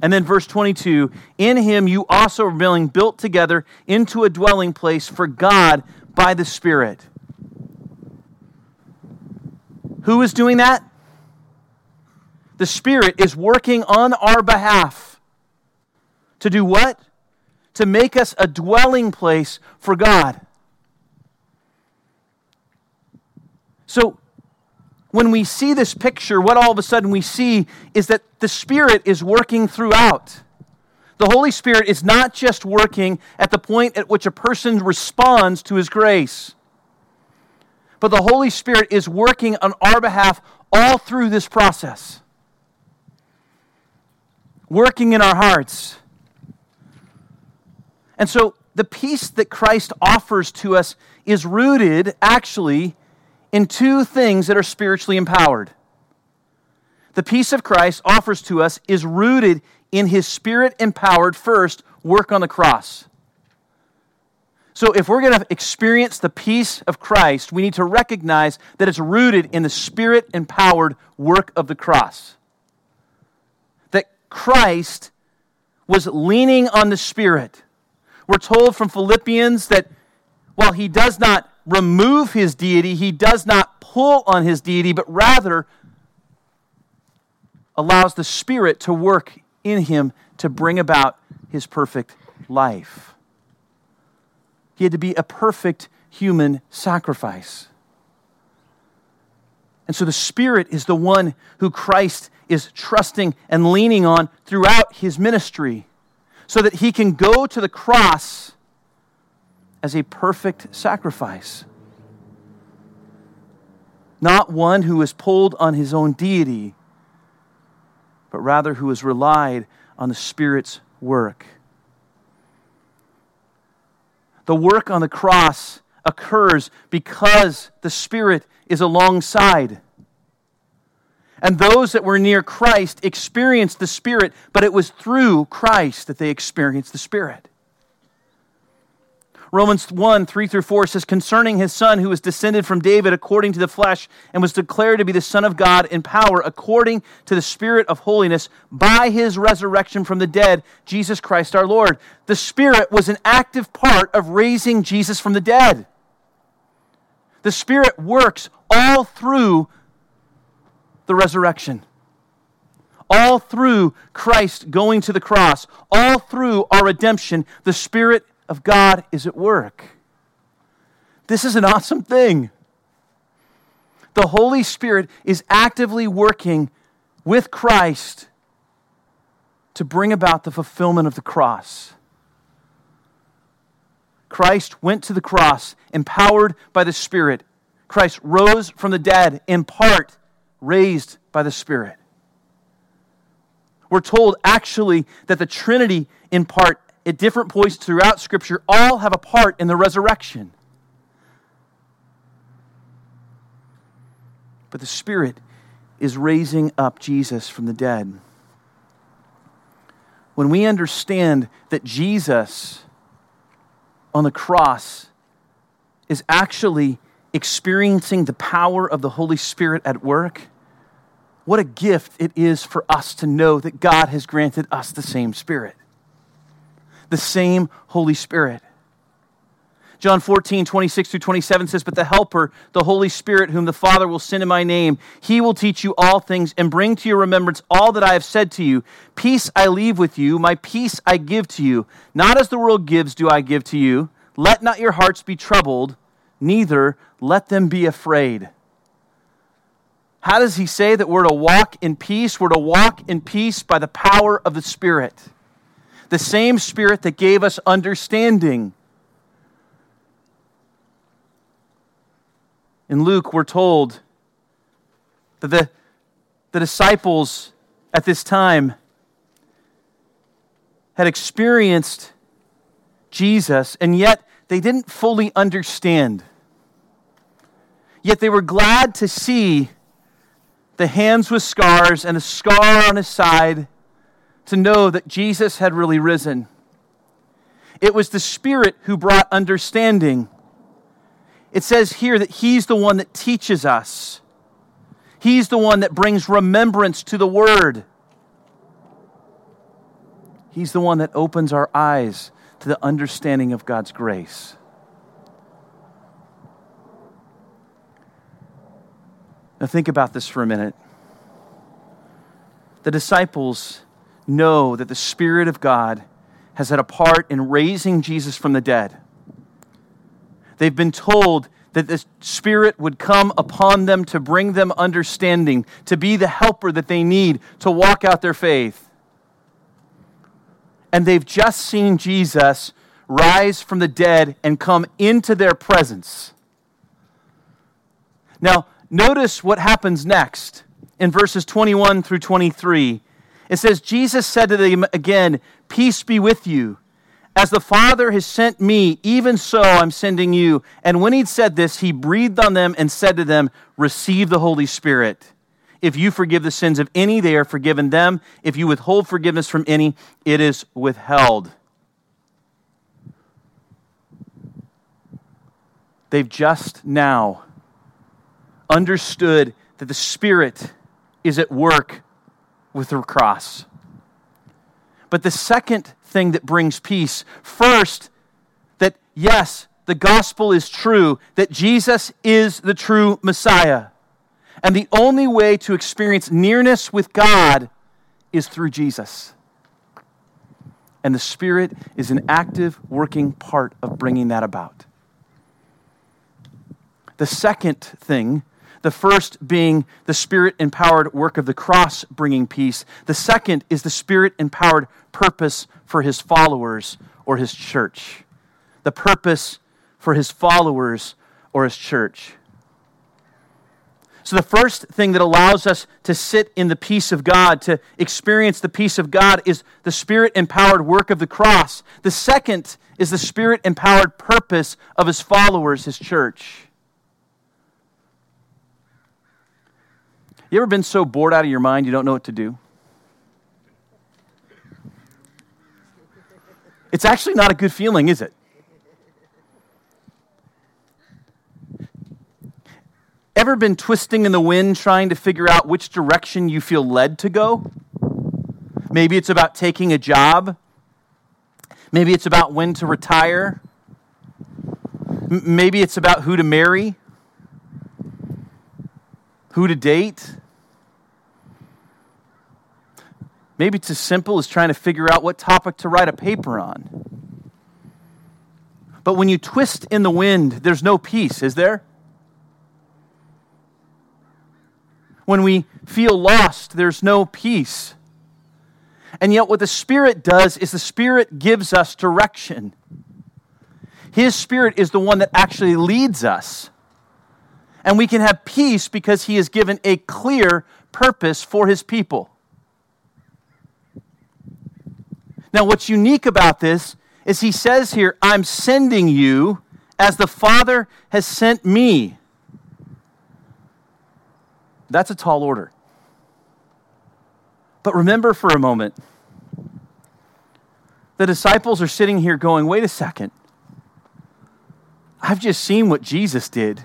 And 0.00 0.12
then 0.12 0.24
verse 0.24 0.46
22 0.46 1.10
In 1.38 1.56
him 1.56 1.86
you 1.86 2.06
also 2.08 2.46
are 2.46 2.50
being 2.50 2.86
built 2.86 3.18
together 3.18 3.64
into 3.86 4.24
a 4.24 4.30
dwelling 4.30 4.72
place 4.72 5.08
for 5.08 5.26
God 5.26 5.82
by 6.14 6.34
the 6.34 6.44
Spirit. 6.44 7.06
Who 10.02 10.22
is 10.22 10.32
doing 10.32 10.56
that? 10.56 10.84
The 12.58 12.66
Spirit 12.66 13.20
is 13.20 13.36
working 13.36 13.82
on 13.84 14.12
our 14.14 14.42
behalf. 14.42 15.20
To 16.40 16.50
do 16.50 16.64
what? 16.64 17.00
To 17.74 17.86
make 17.86 18.16
us 18.16 18.34
a 18.38 18.46
dwelling 18.46 19.12
place 19.12 19.58
for 19.78 19.96
God. 19.96 20.40
So, 23.86 24.18
when 25.12 25.30
we 25.30 25.44
see 25.44 25.74
this 25.74 25.94
picture, 25.94 26.40
what 26.40 26.56
all 26.56 26.72
of 26.72 26.78
a 26.78 26.82
sudden 26.82 27.10
we 27.10 27.20
see 27.20 27.66
is 27.94 28.08
that 28.08 28.22
the 28.40 28.48
Spirit 28.48 29.02
is 29.04 29.22
working 29.22 29.68
throughout. 29.68 30.40
The 31.18 31.26
Holy 31.26 31.50
Spirit 31.50 31.86
is 31.86 32.02
not 32.02 32.34
just 32.34 32.64
working 32.64 33.20
at 33.38 33.50
the 33.50 33.58
point 33.58 33.96
at 33.96 34.08
which 34.08 34.26
a 34.26 34.30
person 34.30 34.78
responds 34.78 35.62
to 35.64 35.76
His 35.76 35.88
grace, 35.88 36.54
but 38.00 38.08
the 38.08 38.22
Holy 38.22 38.50
Spirit 38.50 38.88
is 38.90 39.08
working 39.08 39.56
on 39.62 39.74
our 39.80 40.00
behalf 40.00 40.40
all 40.72 40.96
through 40.96 41.28
this 41.28 41.46
process, 41.46 42.20
working 44.68 45.12
in 45.12 45.20
our 45.20 45.36
hearts. 45.36 45.98
And 48.16 48.28
so 48.28 48.54
the 48.74 48.84
peace 48.84 49.28
that 49.28 49.50
Christ 49.50 49.92
offers 50.00 50.50
to 50.52 50.74
us 50.74 50.96
is 51.26 51.44
rooted 51.44 52.14
actually 52.22 52.96
in 53.52 53.66
two 53.66 54.04
things 54.04 54.46
that 54.48 54.56
are 54.56 54.62
spiritually 54.62 55.16
empowered. 55.16 55.70
The 57.14 57.22
peace 57.22 57.52
of 57.52 57.62
Christ 57.62 58.00
offers 58.04 58.42
to 58.42 58.62
us 58.62 58.80
is 58.88 59.04
rooted 59.04 59.60
in 59.92 60.06
his 60.06 60.26
spirit 60.26 60.74
empowered, 60.80 61.36
first, 61.36 61.82
work 62.02 62.32
on 62.32 62.40
the 62.40 62.48
cross. 62.48 63.04
So, 64.74 64.92
if 64.92 65.06
we're 65.06 65.20
going 65.20 65.38
to 65.38 65.46
experience 65.50 66.18
the 66.18 66.30
peace 66.30 66.80
of 66.82 66.98
Christ, 66.98 67.52
we 67.52 67.60
need 67.60 67.74
to 67.74 67.84
recognize 67.84 68.58
that 68.78 68.88
it's 68.88 68.98
rooted 68.98 69.50
in 69.52 69.62
the 69.62 69.68
spirit 69.68 70.30
empowered 70.32 70.96
work 71.18 71.52
of 71.54 71.66
the 71.66 71.74
cross. 71.74 72.36
That 73.90 74.10
Christ 74.30 75.10
was 75.86 76.06
leaning 76.06 76.68
on 76.68 76.88
the 76.88 76.96
Spirit. 76.96 77.62
We're 78.26 78.38
told 78.38 78.74
from 78.74 78.88
Philippians 78.88 79.68
that 79.68 79.88
while 80.54 80.72
he 80.72 80.88
does 80.88 81.18
not 81.18 81.51
remove 81.66 82.32
his 82.32 82.54
deity, 82.54 82.94
he 82.94 83.12
does 83.12 83.46
not 83.46 83.80
pull 83.80 84.22
on 84.26 84.44
his 84.44 84.60
deity, 84.60 84.92
but 84.92 85.10
rather 85.12 85.66
allows 87.76 88.14
the 88.14 88.24
Spirit 88.24 88.80
to 88.80 88.92
work 88.92 89.40
in 89.64 89.82
him 89.82 90.12
to 90.38 90.48
bring 90.48 90.78
about 90.78 91.18
his 91.50 91.66
perfect 91.66 92.16
life. 92.48 93.14
He 94.74 94.84
had 94.84 94.92
to 94.92 94.98
be 94.98 95.14
a 95.14 95.22
perfect 95.22 95.88
human 96.10 96.60
sacrifice. 96.70 97.68
And 99.86 99.96
so 99.96 100.04
the 100.04 100.12
Spirit 100.12 100.68
is 100.70 100.84
the 100.84 100.96
one 100.96 101.34
who 101.58 101.70
Christ 101.70 102.30
is 102.48 102.70
trusting 102.72 103.34
and 103.48 103.72
leaning 103.72 104.04
on 104.04 104.28
throughout 104.44 104.96
his 104.96 105.18
ministry 105.18 105.86
so 106.46 106.60
that 106.62 106.74
he 106.74 106.92
can 106.92 107.12
go 107.12 107.46
to 107.46 107.60
the 107.60 107.68
cross 107.68 108.52
as 109.82 109.96
a 109.96 110.02
perfect 110.04 110.74
sacrifice. 110.74 111.64
Not 114.20 114.52
one 114.52 114.82
who 114.82 115.02
is 115.02 115.12
pulled 115.12 115.56
on 115.58 115.74
his 115.74 115.92
own 115.92 116.12
deity, 116.12 116.74
but 118.30 118.38
rather 118.38 118.74
who 118.74 118.88
has 118.90 119.02
relied 119.02 119.66
on 119.98 120.08
the 120.08 120.14
Spirit's 120.14 120.80
work. 121.00 121.46
The 124.46 124.54
work 124.54 124.90
on 124.90 125.00
the 125.00 125.08
cross 125.08 125.80
occurs 126.04 126.70
because 126.90 127.70
the 127.80 127.90
Spirit 127.90 128.46
is 128.66 128.80
alongside. 128.80 129.80
And 131.40 131.58
those 131.58 131.92
that 131.92 132.04
were 132.04 132.18
near 132.18 132.42
Christ 132.42 133.04
experienced 133.04 133.80
the 133.80 133.86
Spirit, 133.88 134.32
but 134.52 134.62
it 134.62 134.72
was 134.72 134.90
through 134.90 135.46
Christ 135.46 136.06
that 136.06 136.18
they 136.18 136.30
experienced 136.30 136.92
the 136.92 136.98
Spirit. 136.98 137.48
Romans 139.54 139.92
1 139.92 140.24
3 140.24 140.46
through 140.46 140.62
4 140.62 140.86
says, 140.86 141.04
Concerning 141.04 141.58
his 141.58 141.74
son 141.74 141.98
who 141.98 142.08
was 142.08 142.22
descended 142.22 142.64
from 142.64 142.80
David 142.80 143.12
according 143.12 143.52
to 143.52 143.58
the 143.58 143.68
flesh 143.68 144.08
and 144.32 144.40
was 144.40 144.54
declared 144.54 144.98
to 144.98 145.04
be 145.04 145.12
the 145.12 145.20
Son 145.20 145.44
of 145.44 145.58
God 145.58 145.84
in 145.86 146.02
power 146.02 146.40
according 146.42 147.02
to 147.26 147.34
the 147.34 147.42
Spirit 147.42 147.86
of 147.86 148.00
holiness 148.00 148.48
by 148.70 149.10
his 149.10 149.36
resurrection 149.36 150.04
from 150.04 150.18
the 150.18 150.26
dead, 150.26 150.62
Jesus 150.86 151.20
Christ 151.20 151.54
our 151.54 151.66
Lord. 151.66 151.98
The 152.24 152.34
Spirit 152.34 152.90
was 152.90 153.10
an 153.10 153.18
active 153.26 153.74
part 153.74 154.10
of 154.14 154.30
raising 154.30 154.82
Jesus 154.82 155.20
from 155.20 155.34
the 155.34 155.40
dead. 155.40 155.86
The 157.42 157.52
Spirit 157.52 157.98
works 157.98 158.48
all 158.70 159.04
through 159.04 159.68
the 161.04 161.14
resurrection 161.14 161.84
all 163.10 163.38
through 163.38 163.92
Christ 164.14 164.70
going 164.70 165.02
to 165.02 165.12
the 165.12 165.20
cross, 165.20 165.66
all 165.90 166.18
through 166.18 166.64
our 166.70 166.82
redemption, 166.82 167.44
the 167.64 167.72
Spirit 167.74 168.24
of 168.48 168.62
God 168.62 169.04
is 169.12 169.26
at 169.26 169.36
work. 169.36 169.84
This 171.26 171.44
is 171.44 171.56
an 171.56 171.64
awesome 171.64 172.02
thing. 172.02 172.50
The 174.14 174.28
Holy 174.28 174.62
Spirit 174.62 175.08
is 175.24 175.42
actively 175.48 176.06
working 176.06 176.70
with 177.24 177.50
Christ 177.50 178.28
to 179.74 179.84
bring 179.84 180.12
about 180.12 180.44
the 180.44 180.50
fulfillment 180.50 181.06
of 181.06 181.14
the 181.14 181.22
cross. 181.22 181.94
Christ 184.28 184.82
went 184.82 185.04
to 185.04 185.12
the 185.12 185.20
cross 185.20 185.76
empowered 185.92 186.54
by 186.72 186.84
the 186.84 186.92
Spirit. 186.92 187.42
Christ 187.88 188.18
rose 188.22 188.70
from 188.70 188.90
the 188.90 188.98
dead 188.98 189.40
in 189.46 189.64
part 189.64 190.16
raised 190.60 191.18
by 191.32 191.42
the 191.42 191.50
Spirit. 191.50 191.96
We're 193.90 194.00
told 194.00 194.36
actually 194.42 195.06
that 195.26 195.38
the 195.38 195.46
Trinity 195.46 196.08
in 196.30 196.46
part 196.46 196.80
at 197.04 197.16
different 197.16 197.48
points 197.48 197.76
throughout 197.76 198.20
Scripture 198.20 198.62
all 198.68 198.98
have 198.98 199.12
a 199.12 199.18
part 199.18 199.58
in 199.58 199.66
the 199.66 199.76
resurrection. 199.76 200.52
But 204.70 204.80
the 204.80 204.86
Spirit 204.86 205.38
is 205.98 206.16
raising 206.16 206.72
up 206.78 206.98
Jesus 206.98 207.48
from 207.48 207.66
the 207.66 207.72
dead. 207.72 208.20
When 210.34 210.48
we 210.48 210.64
understand 210.64 211.48
that 211.70 211.84
Jesus 211.84 212.84
on 214.14 214.24
the 214.24 214.30
cross 214.30 215.08
is 216.08 216.24
actually 216.28 216.98
experiencing 217.32 218.24
the 218.24 218.32
power 218.32 218.90
of 218.90 219.02
the 219.02 219.10
Holy 219.10 219.36
Spirit 219.36 219.82
at 219.84 220.02
work, 220.02 220.42
what 221.44 221.58
a 221.58 221.64
gift 221.64 222.12
it 222.18 222.32
is 222.36 222.62
for 222.62 222.84
us 222.88 223.14
to 223.16 223.26
know 223.26 223.58
that 223.60 223.80
God 223.80 224.08
has 224.08 224.26
granted 224.26 224.66
us 224.70 224.92
the 224.92 225.02
same 225.02 225.34
Spirit 225.34 225.74
the 227.12 227.16
same 227.16 227.68
Holy 227.88 228.14
Spirit. 228.14 228.60
John 230.00 230.18
14, 230.18 230.64
26 230.64 231.10
through 231.10 231.20
27 231.20 231.68
says, 231.68 231.84
But 231.84 231.94
the 231.94 232.02
Helper, 232.02 232.50
the 232.72 232.82
Holy 232.82 233.08
Spirit, 233.08 233.50
whom 233.50 233.66
the 233.66 233.72
Father 233.72 234.08
will 234.08 234.18
send 234.18 234.42
in 234.42 234.48
my 234.48 234.64
name, 234.64 234.98
he 235.20 235.40
will 235.40 235.54
teach 235.54 235.84
you 235.84 235.94
all 235.96 236.18
things 236.18 236.52
and 236.58 236.72
bring 236.72 236.96
to 236.96 237.08
your 237.08 237.18
remembrance 237.18 237.62
all 237.70 237.92
that 237.92 238.02
I 238.02 238.14
have 238.14 238.24
said 238.24 238.50
to 238.52 238.64
you. 238.64 238.82
Peace 239.14 239.48
I 239.54 239.68
leave 239.68 240.00
with 240.00 240.18
you, 240.18 240.40
my 240.40 240.56
peace 240.56 241.00
I 241.06 241.18
give 241.18 241.46
to 241.48 241.62
you. 241.62 241.86
Not 242.14 242.40
as 242.40 242.48
the 242.48 242.58
world 242.58 242.84
gives, 242.84 243.14
do 243.14 243.28
I 243.28 243.42
give 243.42 243.62
to 243.64 243.78
you. 243.78 244.10
Let 244.36 244.60
not 244.60 244.80
your 244.80 244.92
hearts 244.92 245.22
be 245.22 245.36
troubled, 245.36 245.94
neither 246.40 246.96
let 247.20 247.48
them 247.48 247.68
be 247.68 247.86
afraid. 247.86 248.48
How 250.22 250.40
does 250.40 250.56
he 250.56 250.66
say 250.66 250.96
that 250.96 251.08
we're 251.08 251.28
to 251.28 251.34
walk 251.34 251.76
in 251.80 251.94
peace? 251.94 252.40
We're 252.40 252.48
to 252.48 252.58
walk 252.58 253.08
in 253.08 253.20
peace 253.20 253.62
by 253.62 253.78
the 253.78 253.88
power 253.88 254.40
of 254.44 254.54
the 254.54 254.62
Spirit. 254.62 255.28
The 256.12 256.18
same 256.18 256.58
Spirit 256.58 257.00
that 257.02 257.16
gave 257.16 257.42
us 257.42 257.58
understanding 257.64 258.74
In 262.90 263.04
Luke, 263.04 263.32
we're 263.32 263.44
told 263.44 264.00
that 265.40 265.48
the, 265.48 265.70
the 266.50 266.60
disciples 266.60 267.52
at 267.94 268.04
this 268.04 268.22
time 268.22 268.74
had 270.92 271.06
experienced 271.06 272.12
Jesus, 273.10 273.78
and 273.80 273.96
yet 273.96 274.28
they 274.48 274.60
didn't 274.60 274.90
fully 274.90 275.32
understand. 275.34 276.22
Yet 278.02 278.20
they 278.20 278.28
were 278.28 278.42
glad 278.42 278.94
to 278.96 279.08
see 279.08 279.70
the 280.76 280.88
hands 280.88 281.30
with 281.30 281.42
scars 281.42 282.04
and 282.04 282.18
a 282.18 282.20
scar 282.20 282.86
on 282.86 282.96
his 282.96 283.08
side 283.08 283.68
to 284.46 284.56
know 284.56 284.90
that 284.90 285.06
Jesus 285.08 285.58
had 285.58 285.74
really 285.74 285.98
risen. 285.98 286.48
It 287.80 287.94
was 287.94 288.10
the 288.10 288.20
Spirit 288.20 288.76
who 288.82 288.96
brought 288.96 289.28
understanding 289.32 290.28
it 291.52 291.62
says 291.62 291.92
here 291.94 292.18
that 292.18 292.30
He's 292.30 292.66
the 292.66 292.76
one 292.76 292.96
that 292.96 293.12
teaches 293.12 293.64
us, 293.64 294.20
He's 295.18 295.48
the 295.48 295.58
one 295.58 295.80
that 295.80 295.94
brings 295.94 296.28
remembrance 296.28 297.02
to 297.04 297.18
the 297.18 297.26
Word. 297.26 297.84
He's 300.50 300.72
the 300.72 300.80
one 300.80 300.98
that 300.98 301.10
opens 301.14 301.50
our 301.52 301.70
eyes 301.72 302.30
to 302.60 302.68
the 302.68 302.78
understanding 302.84 303.54
of 303.54 303.64
God's 303.64 303.90
grace. 303.90 304.56
Now, 309.58 309.66
think 309.66 309.88
about 309.88 310.12
this 310.12 310.28
for 310.28 310.42
a 310.42 310.46
minute. 310.46 310.74
The 312.82 312.90
disciples 312.90 313.80
know 314.26 314.76
that 314.76 314.88
the 314.88 314.94
Spirit 314.94 315.48
of 315.48 315.60
God 315.60 316.02
has 316.54 316.68
had 316.68 316.78
a 316.78 316.84
part 316.84 317.30
in 317.30 317.48
raising 317.48 318.02
Jesus 318.02 318.36
from 318.36 318.52
the 318.52 318.60
dead. 318.60 318.96
They've 320.58 320.74
been 320.74 320.92
told 320.92 321.48
that 321.72 321.88
the 321.88 322.04
Spirit 322.20 322.78
would 322.78 322.98
come 322.98 323.32
upon 323.36 323.86
them 323.86 324.04
to 324.06 324.20
bring 324.20 324.52
them 324.52 324.72
understanding, 324.72 325.64
to 325.86 325.96
be 325.96 326.16
the 326.16 326.28
helper 326.28 326.70
that 326.70 326.88
they 326.88 327.02
need 327.02 327.40
to 327.60 327.70
walk 327.70 328.04
out 328.04 328.22
their 328.22 328.34
faith. 328.34 328.90
And 330.92 331.06
they've 331.06 331.24
just 331.24 331.60
seen 331.60 331.96
Jesus 331.96 332.72
rise 333.08 333.62
from 333.62 333.78
the 333.78 333.88
dead 333.88 334.36
and 334.42 334.60
come 334.60 334.86
into 334.98 335.34
their 335.34 335.54
presence. 335.54 336.34
Now, 338.40 338.66
notice 338.90 339.42
what 339.42 339.58
happens 339.58 340.04
next 340.04 340.64
in 340.98 341.10
verses 341.10 341.44
21 341.44 342.02
through 342.02 342.18
23. 342.18 343.00
It 343.52 343.58
says, 343.58 343.82
Jesus 343.82 344.26
said 344.26 344.48
to 344.48 344.56
them 344.56 344.86
again, 344.94 345.38
Peace 345.68 346.02
be 346.02 346.18
with 346.18 346.46
you. 346.46 346.78
As 347.36 347.50
the 347.50 347.60
Father 347.60 348.10
has 348.10 348.24
sent 348.24 348.62
me, 348.62 348.98
even 349.02 349.36
so 349.36 349.60
I'm 349.60 349.90
sending 349.90 350.32
you. 350.32 350.62
And 350.82 351.02
when 351.02 351.12
he'd 351.12 351.28
said 351.28 351.54
this, 351.54 351.80
he 351.80 351.92
breathed 351.92 352.40
on 352.40 352.54
them 352.54 352.74
and 352.78 352.90
said 352.90 353.14
to 353.18 353.26
them, 353.26 353.50
Receive 353.76 354.30
the 354.30 354.38
Holy 354.38 354.64
Spirit. 354.64 355.34
If 355.82 355.96
you 355.96 356.10
forgive 356.10 356.42
the 356.42 356.50
sins 356.50 356.78
of 356.78 356.88
any, 356.94 357.20
they 357.20 357.36
are 357.36 357.44
forgiven 357.44 357.90
them. 357.90 358.22
If 358.42 358.56
you 358.56 358.66
withhold 358.66 359.06
forgiveness 359.06 359.50
from 359.50 359.64
any, 359.66 359.96
it 360.24 360.40
is 360.40 360.64
withheld. 360.72 361.50
They've 366.08 366.26
just 366.26 366.86
now 366.86 367.44
understood 368.70 369.52
that 369.76 369.88
the 369.88 369.94
Spirit 369.94 370.72
is 371.22 371.38
at 371.38 371.52
work 371.52 372.00
with 372.72 372.90
the 372.90 373.00
cross. 373.02 373.66
But 375.10 375.22
the 375.22 375.30
second 375.30 375.94
thing 376.04 376.32
that 376.32 376.44
brings 376.46 376.80
peace, 376.80 377.24
first, 377.42 378.10
that 378.78 378.96
yes, 379.14 379.66
the 379.86 379.94
gospel 379.94 380.52
is 380.52 380.68
true, 380.68 381.18
that 381.34 381.50
Jesus 381.50 382.12
is 382.24 382.60
the 382.60 382.74
true 382.74 383.18
Messiah. 383.22 383.86
And 384.62 384.76
the 384.76 384.88
only 384.92 385.26
way 385.26 385.56
to 385.58 385.74
experience 385.74 386.30
nearness 386.30 386.92
with 386.92 387.12
God 387.12 387.68
is 388.32 388.48
through 388.48 388.70
Jesus. 388.70 389.34
And 391.04 391.14
the 391.14 391.18
Spirit 391.18 391.72
is 391.96 392.10
an 392.10 392.24
active, 392.28 392.78
working 392.88 393.32
part 393.32 393.74
of 393.82 393.98
bringing 393.98 394.28
that 394.28 394.44
about. 394.44 394.86
The 397.16 397.26
second 397.26 397.80
thing 397.80 398.42
the 398.82 398.90
first 398.90 399.46
being 399.46 399.84
the 400.06 400.14
spirit 400.14 400.54
empowered 400.58 401.14
work 401.14 401.38
of 401.38 401.46
the 401.46 401.54
cross 401.54 402.04
bringing 402.04 402.46
peace. 402.46 402.84
The 403.06 403.14
second 403.14 403.64
is 403.70 403.82
the 403.82 403.90
spirit 403.90 404.34
empowered 404.38 404.88
purpose 405.12 405.66
for 405.84 406.02
his 406.02 406.20
followers 406.20 406.98
or 407.24 407.36
his 407.36 407.54
church. 407.54 408.24
The 408.82 408.92
purpose 408.92 409.60
for 409.98 410.14
his 410.14 410.30
followers 410.30 411.14
or 411.52 411.64
his 411.64 411.76
church. 411.76 412.34
So, 414.24 414.36
the 414.36 414.42
first 414.42 414.86
thing 414.86 415.12
that 415.12 415.20
allows 415.20 415.66
us 415.66 415.86
to 416.04 416.14
sit 416.14 416.52
in 416.54 416.68
the 416.68 416.76
peace 416.76 417.10
of 417.10 417.24
God, 417.24 417.60
to 417.62 417.80
experience 417.98 418.60
the 418.60 418.68
peace 418.68 418.98
of 418.98 419.10
God, 419.10 419.42
is 419.44 419.64
the 419.82 419.90
spirit 419.90 420.32
empowered 420.36 420.86
work 420.86 421.10
of 421.10 421.18
the 421.18 421.26
cross. 421.26 421.82
The 422.02 422.10
second 422.10 422.76
is 422.98 423.10
the 423.10 423.18
spirit 423.18 423.60
empowered 423.64 424.18
purpose 424.18 424.76
of 424.96 425.08
his 425.08 425.20
followers, 425.20 425.86
his 425.86 425.98
church. 425.98 426.68
You 430.52 430.58
ever 430.58 430.66
been 430.66 430.82
so 430.82 431.06
bored 431.06 431.32
out 431.32 431.46
of 431.46 431.50
your 431.50 431.60
mind 431.60 431.86
you 431.86 431.92
don't 431.92 432.04
know 432.04 432.12
what 432.12 432.24
to 432.24 432.32
do? 432.32 432.58
It's 436.92 437.06
actually 437.06 437.36
not 437.36 437.50
a 437.50 437.54
good 437.54 437.72
feeling, 437.72 438.10
is 438.10 438.20
it? 438.20 438.34
Ever 443.34 443.56
been 443.56 443.76
twisting 443.76 444.26
in 444.26 444.32
the 444.32 444.42
wind 444.42 444.76
trying 444.76 445.08
to 445.08 445.14
figure 445.14 445.48
out 445.48 445.66
which 445.66 445.88
direction 445.88 446.50
you 446.50 446.60
feel 446.60 446.86
led 446.86 447.18
to 447.20 447.30
go? 447.30 447.70
Maybe 448.90 449.16
it's 449.16 449.30
about 449.30 449.54
taking 449.54 449.90
a 449.90 449.96
job. 449.96 450.58
Maybe 451.92 452.12
it's 452.12 452.26
about 452.26 452.52
when 452.52 452.74
to 452.74 452.84
retire. 452.84 453.62
Maybe 455.30 455.80
it's 455.80 455.96
about 455.96 456.24
who 456.24 456.36
to 456.36 456.42
marry, 456.42 456.96
who 459.52 459.66
to 459.66 459.74
date. 459.74 460.36
Maybe 463.62 463.76
it's 463.76 463.90
as 463.90 463.98
simple 464.00 464.38
as 464.38 464.48
trying 464.48 464.70
to 464.70 464.74
figure 464.74 465.08
out 465.08 465.22
what 465.22 465.38
topic 465.38 465.76
to 465.76 465.88
write 465.88 466.08
a 466.08 466.12
paper 466.12 466.58
on. 466.58 467.52
But 469.04 469.14
when 469.14 469.28
you 469.28 469.38
twist 469.38 469.86
in 469.88 470.02
the 470.02 470.10
wind, 470.10 470.50
there's 470.64 470.82
no 470.82 470.98
peace, 470.98 471.44
is 471.44 471.54
there? 471.54 471.84
When 475.26 475.44
we 475.44 475.64
feel 475.86 476.18
lost, 476.18 476.76
there's 476.76 477.04
no 477.04 477.24
peace. 477.24 477.94
And 479.20 479.32
yet, 479.32 479.46
what 479.46 479.60
the 479.60 479.68
Spirit 479.68 480.24
does 480.24 480.56
is 480.56 480.72
the 480.72 480.80
Spirit 480.80 481.38
gives 481.38 481.72
us 481.72 481.94
direction. 481.94 482.74
His 484.10 484.34
Spirit 484.34 484.74
is 484.76 484.90
the 484.90 484.98
one 484.98 485.20
that 485.20 485.30
actually 485.32 485.76
leads 485.76 486.24
us. 486.24 486.70
And 487.84 487.96
we 487.96 488.08
can 488.08 488.22
have 488.22 488.44
peace 488.44 488.88
because 488.88 489.26
He 489.26 489.36
has 489.36 489.48
given 489.48 489.78
a 489.84 489.98
clear 489.98 490.66
purpose 490.90 491.44
for 491.44 491.68
His 491.68 491.84
people. 491.84 492.31
Now, 495.52 495.64
what's 495.64 495.88
unique 495.88 496.24
about 496.26 496.60
this 496.60 496.96
is 497.24 497.40
he 497.40 497.52
says 497.52 497.94
here, 497.94 498.16
I'm 498.22 498.42
sending 498.42 499.08
you 499.08 499.62
as 499.98 500.16
the 500.16 500.26
Father 500.26 500.88
has 501.10 501.26
sent 501.26 501.64
me. 501.64 502.16
That's 504.90 505.10
a 505.10 505.14
tall 505.14 505.42
order. 505.42 505.72
But 507.82 507.94
remember 507.94 508.32
for 508.32 508.50
a 508.50 508.58
moment, 508.58 508.94
the 511.16 511.26
disciples 511.26 511.82
are 511.82 511.88
sitting 511.88 512.18
here 512.18 512.36
going, 512.36 512.66
wait 512.66 512.84
a 512.84 512.88
second. 512.88 513.30
I've 515.20 515.38
just 515.38 515.62
seen 515.62 515.88
what 515.88 516.02
Jesus 516.02 516.48
did. 516.48 516.84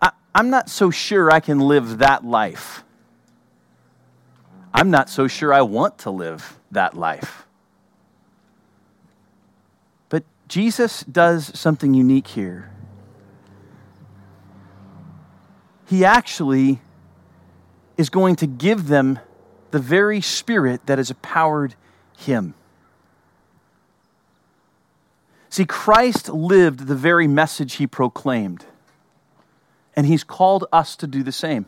I, 0.00 0.12
am 0.34 0.50
not 0.50 0.68
so 0.68 0.90
sure 0.90 1.30
I 1.30 1.40
can 1.40 1.58
live 1.58 1.98
that 1.98 2.24
life. 2.24 2.84
I'm 4.74 4.90
not 4.90 5.08
so 5.08 5.26
sure 5.26 5.54
I 5.54 5.62
want 5.62 5.96
to 5.98 6.10
live 6.10 6.58
that 6.70 6.94
life. 6.94 7.46
But 10.08 10.24
Jesus 10.48 11.02
does 11.04 11.58
something 11.58 11.94
unique 11.94 12.28
here. 12.28 12.70
He 15.86 16.04
actually 16.04 16.80
is 17.96 18.10
going 18.10 18.36
to 18.36 18.46
give 18.46 18.88
them 18.88 19.18
the 19.70 19.78
very 19.78 20.20
spirit 20.20 20.86
that 20.86 20.98
has 20.98 21.10
empowered 21.10 21.74
him. 22.16 22.54
See, 25.48 25.64
Christ 25.64 26.28
lived 26.28 26.86
the 26.86 26.94
very 26.94 27.26
message 27.26 27.74
he 27.74 27.86
proclaimed, 27.86 28.64
and 29.94 30.06
he's 30.06 30.24
called 30.24 30.66
us 30.72 30.96
to 30.96 31.06
do 31.06 31.22
the 31.22 31.32
same. 31.32 31.66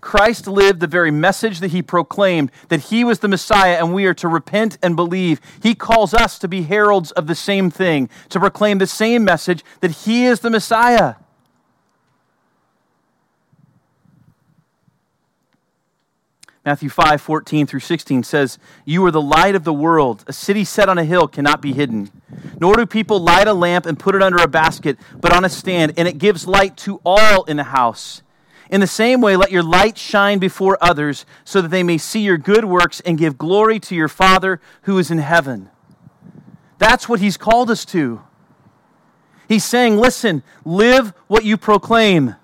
Christ 0.00 0.46
lived 0.46 0.80
the 0.80 0.86
very 0.86 1.10
message 1.10 1.60
that 1.60 1.72
he 1.72 1.82
proclaimed 1.82 2.50
that 2.68 2.80
he 2.80 3.04
was 3.04 3.18
the 3.18 3.28
Messiah 3.28 3.76
and 3.78 3.94
we 3.94 4.06
are 4.06 4.14
to 4.14 4.28
repent 4.28 4.78
and 4.82 4.96
believe. 4.96 5.40
He 5.62 5.74
calls 5.74 6.14
us 6.14 6.38
to 6.38 6.48
be 6.48 6.62
heralds 6.62 7.10
of 7.12 7.26
the 7.26 7.34
same 7.34 7.70
thing, 7.70 8.08
to 8.30 8.40
proclaim 8.40 8.78
the 8.78 8.86
same 8.86 9.24
message 9.24 9.64
that 9.80 9.90
he 9.90 10.26
is 10.26 10.40
the 10.40 10.50
Messiah. 10.50 11.16
Matthew 16.64 16.90
5, 16.90 17.22
14 17.22 17.66
through 17.66 17.80
16 17.80 18.22
says, 18.22 18.58
You 18.84 19.04
are 19.06 19.10
the 19.10 19.20
light 19.20 19.54
of 19.54 19.64
the 19.64 19.72
world. 19.72 20.24
A 20.26 20.32
city 20.32 20.62
set 20.64 20.90
on 20.90 20.98
a 20.98 21.04
hill 21.04 21.26
cannot 21.26 21.62
be 21.62 21.72
hidden. 21.72 22.10
Nor 22.60 22.76
do 22.76 22.86
people 22.86 23.18
light 23.18 23.48
a 23.48 23.54
lamp 23.54 23.86
and 23.86 23.98
put 23.98 24.14
it 24.14 24.22
under 24.22 24.36
a 24.36 24.46
basket, 24.46 24.98
but 25.20 25.34
on 25.34 25.44
a 25.44 25.48
stand, 25.48 25.94
and 25.96 26.06
it 26.06 26.18
gives 26.18 26.46
light 26.46 26.76
to 26.78 27.00
all 27.04 27.44
in 27.44 27.56
the 27.56 27.64
house. 27.64 28.22
In 28.70 28.80
the 28.80 28.86
same 28.86 29.20
way, 29.20 29.36
let 29.36 29.50
your 29.50 29.64
light 29.64 29.98
shine 29.98 30.38
before 30.38 30.78
others, 30.80 31.26
so 31.44 31.60
that 31.60 31.68
they 31.68 31.82
may 31.82 31.98
see 31.98 32.20
your 32.20 32.38
good 32.38 32.64
works 32.64 33.00
and 33.00 33.18
give 33.18 33.36
glory 33.36 33.80
to 33.80 33.96
your 33.96 34.08
Father 34.08 34.60
who 34.82 34.96
is 34.96 35.10
in 35.10 35.18
heaven. 35.18 35.68
That's 36.78 37.08
what 37.08 37.18
he's 37.18 37.36
called 37.36 37.68
us 37.68 37.84
to. 37.86 38.22
He's 39.48 39.64
saying, 39.64 39.96
Listen, 39.96 40.44
live 40.64 41.12
what 41.26 41.44
you 41.44 41.56
proclaim. 41.56 42.36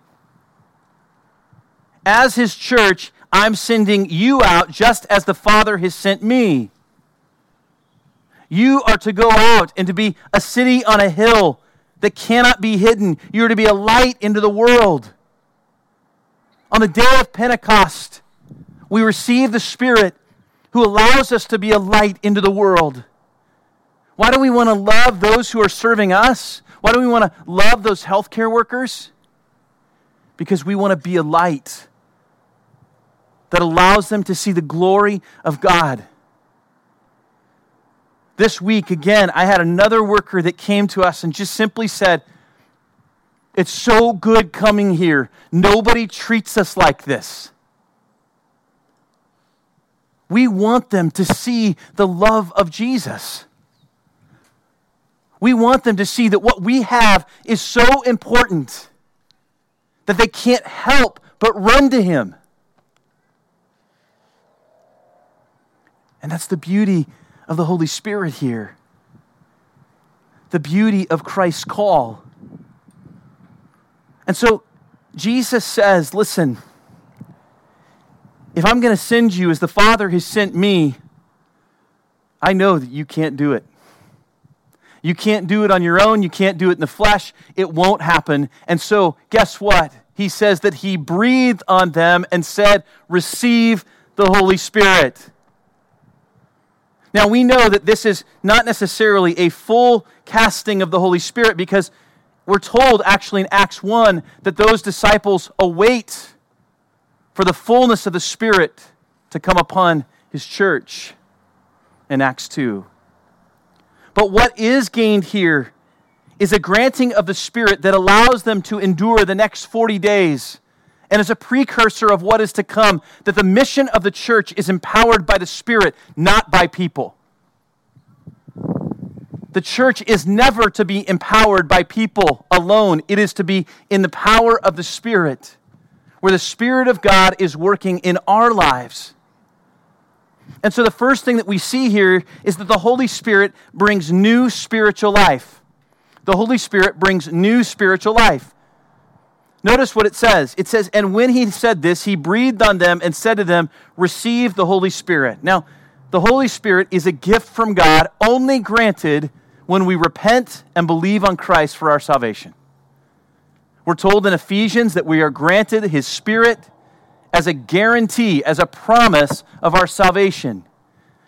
As 2.05 2.35
his 2.35 2.57
church, 2.57 3.13
I'm 3.33 3.55
sending 3.55 4.11
you 4.11 4.43
out 4.43 4.71
just 4.71 5.07
as 5.07 5.25
the 5.25 5.35
Father 5.35 5.79
has 5.79 5.95
sent 5.95 6.25
me. 6.25 6.71
You 8.49 8.83
are 8.83 8.99
to 8.99 9.13
go 9.13 9.31
out 9.31 9.73
and 9.77 9.87
to 9.87 9.95
be 9.95 10.17
a 10.33 10.41
city 10.41 10.85
on 10.85 11.01
a 11.01 11.09
hill 11.09 11.61
that 12.01 12.17
cannot 12.17 12.61
be 12.61 12.79
hidden. 12.79 13.19
You 13.33 13.45
are 13.45 13.49
to 13.49 13.57
be 13.57 13.65
a 13.65 13.75
light 13.75 14.17
into 14.21 14.41
the 14.41 14.51
world. 14.51 15.13
On 16.77 16.83
the 16.83 16.89
day 16.89 17.19
of 17.19 17.33
Pentecost, 17.33 18.21
we 18.91 19.01
receive 19.01 19.51
the 19.51 19.59
Spirit 19.59 20.15
who 20.73 20.85
allows 20.85 21.33
us 21.33 21.47
to 21.47 21.59
be 21.59 21.71
a 21.71 21.79
light 21.79 22.19
into 22.23 22.43
the 22.43 22.51
world. 22.51 23.05
Why 24.17 24.31
do 24.31 24.39
we 24.39 24.51
want 24.51 24.69
to 24.69 24.75
love 24.75 25.21
those 25.21 25.51
who 25.51 25.63
are 25.63 25.71
serving 25.71 26.13
us? 26.13 26.61
Why 26.83 26.93
do 26.93 27.01
we 27.01 27.07
want 27.07 27.33
to 27.33 27.51
love 27.51 27.83
those 27.83 28.05
healthcare 28.05 28.53
workers? 28.53 29.11
Because 30.37 30.67
we 30.67 30.75
want 30.75 30.91
to 30.91 30.97
be 30.97 31.17
a 31.17 31.23
light 31.23 31.89
that 33.49 33.63
allows 33.63 34.11
them 34.11 34.23
to 34.25 34.35
see 34.35 34.53
the 34.53 34.61
glory 34.61 35.23
of 35.47 35.63
God. 35.63 36.05
This 38.37 38.61
week, 38.61 38.91
again, 38.91 39.31
I 39.31 39.47
had 39.47 39.63
another 39.63 40.05
worker 40.05 40.43
that 40.43 40.59
came 40.59 40.89
to 40.89 41.01
us 41.01 41.25
and 41.25 41.33
just 41.33 41.55
simply 41.55 41.89
said, 41.89 42.23
It's 43.57 43.73
so 43.73 44.13
good 44.13 44.53
coming 44.53 44.95
here. 44.95 45.31
Nobody 45.51 46.07
treats 46.07 46.59
us 46.59 46.77
like 46.77 47.05
this. 47.05 47.51
We 50.29 50.47
want 50.47 50.91
them 50.91 51.11
to 51.13 51.25
see 51.25 51.77
the 51.95 52.07
love 52.07 52.53
of 52.55 52.71
Jesus. 52.71 53.47
We 55.41 55.55
want 55.55 55.85
them 55.85 55.97
to 55.97 56.05
see 56.05 56.29
that 56.29 56.41
what 56.41 56.61
we 56.61 56.83
have 56.83 57.27
is 57.45 57.63
so 57.63 58.03
important 58.03 58.91
that 60.07 60.19
they 60.19 60.27
can't 60.27 60.67
help 60.67 61.21
but 61.39 61.53
run 61.59 61.91
to 61.91 62.03
Him. 62.03 62.35
And 66.23 66.33
that's 66.33 66.47
the 66.47 66.57
beauty 66.57 67.07
of 67.47 67.57
the 67.57 67.67
Holy 67.67 67.87
Spirit 67.87 68.35
here. 68.35 68.77
The 70.51 70.61
beauty 70.61 71.09
of 71.09 71.23
Christ's 71.23 71.65
call. 71.65 72.26
And 74.27 74.37
so 74.37 74.63
Jesus 75.15 75.65
says, 75.65 76.15
listen, 76.15 76.59
if 78.55 78.65
I'm 78.65 78.81
going 78.81 78.93
to 78.93 79.01
send 79.01 79.35
you 79.35 79.51
as 79.51 79.61
the 79.61 79.69
Father 79.69 80.09
has 80.09 80.25
sent 80.25 80.55
me, 80.55 80.97
I 82.41 82.53
know 82.53 82.79
that 82.79 82.91
you 82.91 83.05
can't 83.05 83.37
do 83.37 83.53
it. 83.53 83.65
You 85.03 85.15
can't 85.15 85.47
do 85.47 85.63
it 85.65 85.71
on 85.71 85.83
your 85.83 86.03
own. 86.03 86.23
You 86.23 86.31
can't 86.31 86.59
do 86.59 86.71
it 86.71 86.75
in 86.75 86.81
the 86.81 86.87
flesh. 86.87 87.33
It 87.55 87.71
won't 87.71 88.03
happen. 88.03 88.51
And 88.67 88.81
so, 88.81 89.17
guess 89.31 89.61
what? 89.61 89.93
He 90.15 90.29
says 90.29 90.61
that 90.61 90.75
he 90.75 90.97
breathed 90.97 91.63
on 91.69 91.93
them 91.93 92.27
and 92.33 92.45
said, 92.45 92.83
Receive 93.09 93.85
the 94.17 94.27
Holy 94.27 94.57
Spirit. 94.57 95.31
Now, 97.15 97.29
we 97.29 97.45
know 97.45 97.69
that 97.69 97.87
this 97.87 98.05
is 98.05 98.25
not 98.43 98.65
necessarily 98.65 99.39
a 99.39 99.49
full 99.49 100.07
casting 100.25 100.83
of 100.83 100.91
the 100.91 100.99
Holy 100.99 101.19
Spirit 101.19 101.57
because 101.57 101.91
we're 102.47 102.59
told 102.59 103.03
actually 103.05 103.43
in 103.43 103.49
Acts 103.51 103.83
1 103.83 104.23
that 104.43 104.57
those 104.57 104.81
disciples 104.81 105.51
await 105.59 106.35
for 107.35 107.45
the 107.45 107.53
fullness 107.53 108.07
of 108.07 108.13
the 108.13 108.21
Spirit 108.21 108.93
to 109.31 109.41
come 109.41 109.59
upon 109.59 110.05
his 110.31 110.47
church 110.47 111.15
in 112.09 112.23
Acts 112.23 112.49
2. 112.49 112.87
But 114.15 114.31
what 114.31 114.59
is 114.59 114.89
gained 114.89 115.25
here 115.25 115.73
is 116.39 116.53
a 116.53 116.59
granting 116.59 117.13
of 117.13 117.27
the 117.27 117.35
Spirit 117.35 117.83
that 117.83 117.95
allows 117.95 118.45
them 118.45 118.63
to 118.63 118.79
endure 118.79 119.25
the 119.25 119.35
next 119.35 119.67
40 119.67 119.99
days 119.99 120.61
and 121.11 121.21
as 121.21 121.31
a 121.31 121.37
precursor 121.37 122.11
of 122.11 122.23
what 122.23 122.41
is 122.41 122.53
to 122.55 122.63
come, 122.63 123.01
that 123.25 123.35
the 123.35 123.45
mission 123.45 123.89
of 123.89 124.03
the 124.03 124.11
church 124.11 124.53
is 124.57 124.69
empowered 124.69 125.27
by 125.27 125.39
the 125.39 125.47
Spirit, 125.47 125.95
not 126.17 126.51
by 126.51 126.67
people. 126.67 127.16
The 129.57 129.63
church 129.63 130.03
is 130.07 130.27
never 130.27 130.69
to 130.69 130.85
be 130.85 131.09
empowered 131.09 131.67
by 131.67 131.83
people 131.83 132.45
alone, 132.51 133.01
it 133.09 133.19
is 133.19 133.33
to 133.33 133.43
be 133.43 133.65
in 133.89 134.03
the 134.03 134.11
power 134.11 134.63
of 134.63 134.77
the 134.77 134.83
Spirit, 134.83 135.57
where 136.21 136.31
the 136.31 136.39
Spirit 136.39 136.89
of 136.89 137.01
God 137.01 137.37
is 137.39 137.57
working 137.57 138.01
in 138.01 138.19
our 138.29 138.53
lives. 138.53 139.15
And 140.63 140.75
so, 140.75 140.85
the 140.85 140.91
first 140.91 141.25
thing 141.25 141.39
that 141.39 141.47
we 141.47 141.57
see 141.57 141.89
here 141.89 142.23
is 142.45 142.59
that 142.59 142.69
the 142.69 142.81
Holy 142.81 143.07
Spirit 143.07 143.55
brings 143.73 144.13
new 144.13 144.51
spiritual 144.51 145.13
life. 145.13 145.63
The 146.27 146.37
Holy 146.37 146.59
Spirit 146.59 147.01
brings 147.01 147.33
new 147.33 147.65
spiritual 147.65 148.13
life. 148.13 148.55
Notice 149.63 149.97
what 149.97 150.05
it 150.05 150.15
says. 150.15 150.55
It 150.59 150.69
says, 150.69 150.91
And 150.93 151.15
when 151.15 151.31
he 151.31 151.51
said 151.51 151.81
this, 151.81 152.05
he 152.05 152.15
breathed 152.15 152.61
on 152.61 152.77
them 152.77 153.01
and 153.03 153.17
said 153.17 153.39
to 153.39 153.45
them, 153.45 153.71
Receive 153.97 154.55
the 154.55 154.67
Holy 154.67 154.91
Spirit. 154.91 155.43
Now, 155.43 155.65
the 156.11 156.21
Holy 156.21 156.47
Spirit 156.47 156.89
is 156.91 157.07
a 157.07 157.13
gift 157.13 157.49
from 157.49 157.73
God 157.73 158.09
only 158.21 158.59
granted 158.59 159.31
when 159.67 159.85
we 159.85 159.97
repent 159.97 160.65
and 160.75 160.87
believe 160.87 161.25
on 161.25 161.37
Christ 161.37 161.77
for 161.77 161.91
our 161.91 162.01
salvation. 162.01 162.55
We're 163.85 163.95
told 163.95 164.27
in 164.27 164.33
Ephesians 164.33 164.95
that 164.95 165.07
we 165.07 165.21
are 165.21 165.31
granted 165.31 165.85
his 165.85 166.07
Spirit 166.07 166.71
as 167.33 167.47
a 167.47 167.53
guarantee, 167.53 168.43
as 168.45 168.59
a 168.59 168.67
promise 168.67 169.45
of 169.63 169.75
our 169.75 169.87
salvation. 169.87 170.65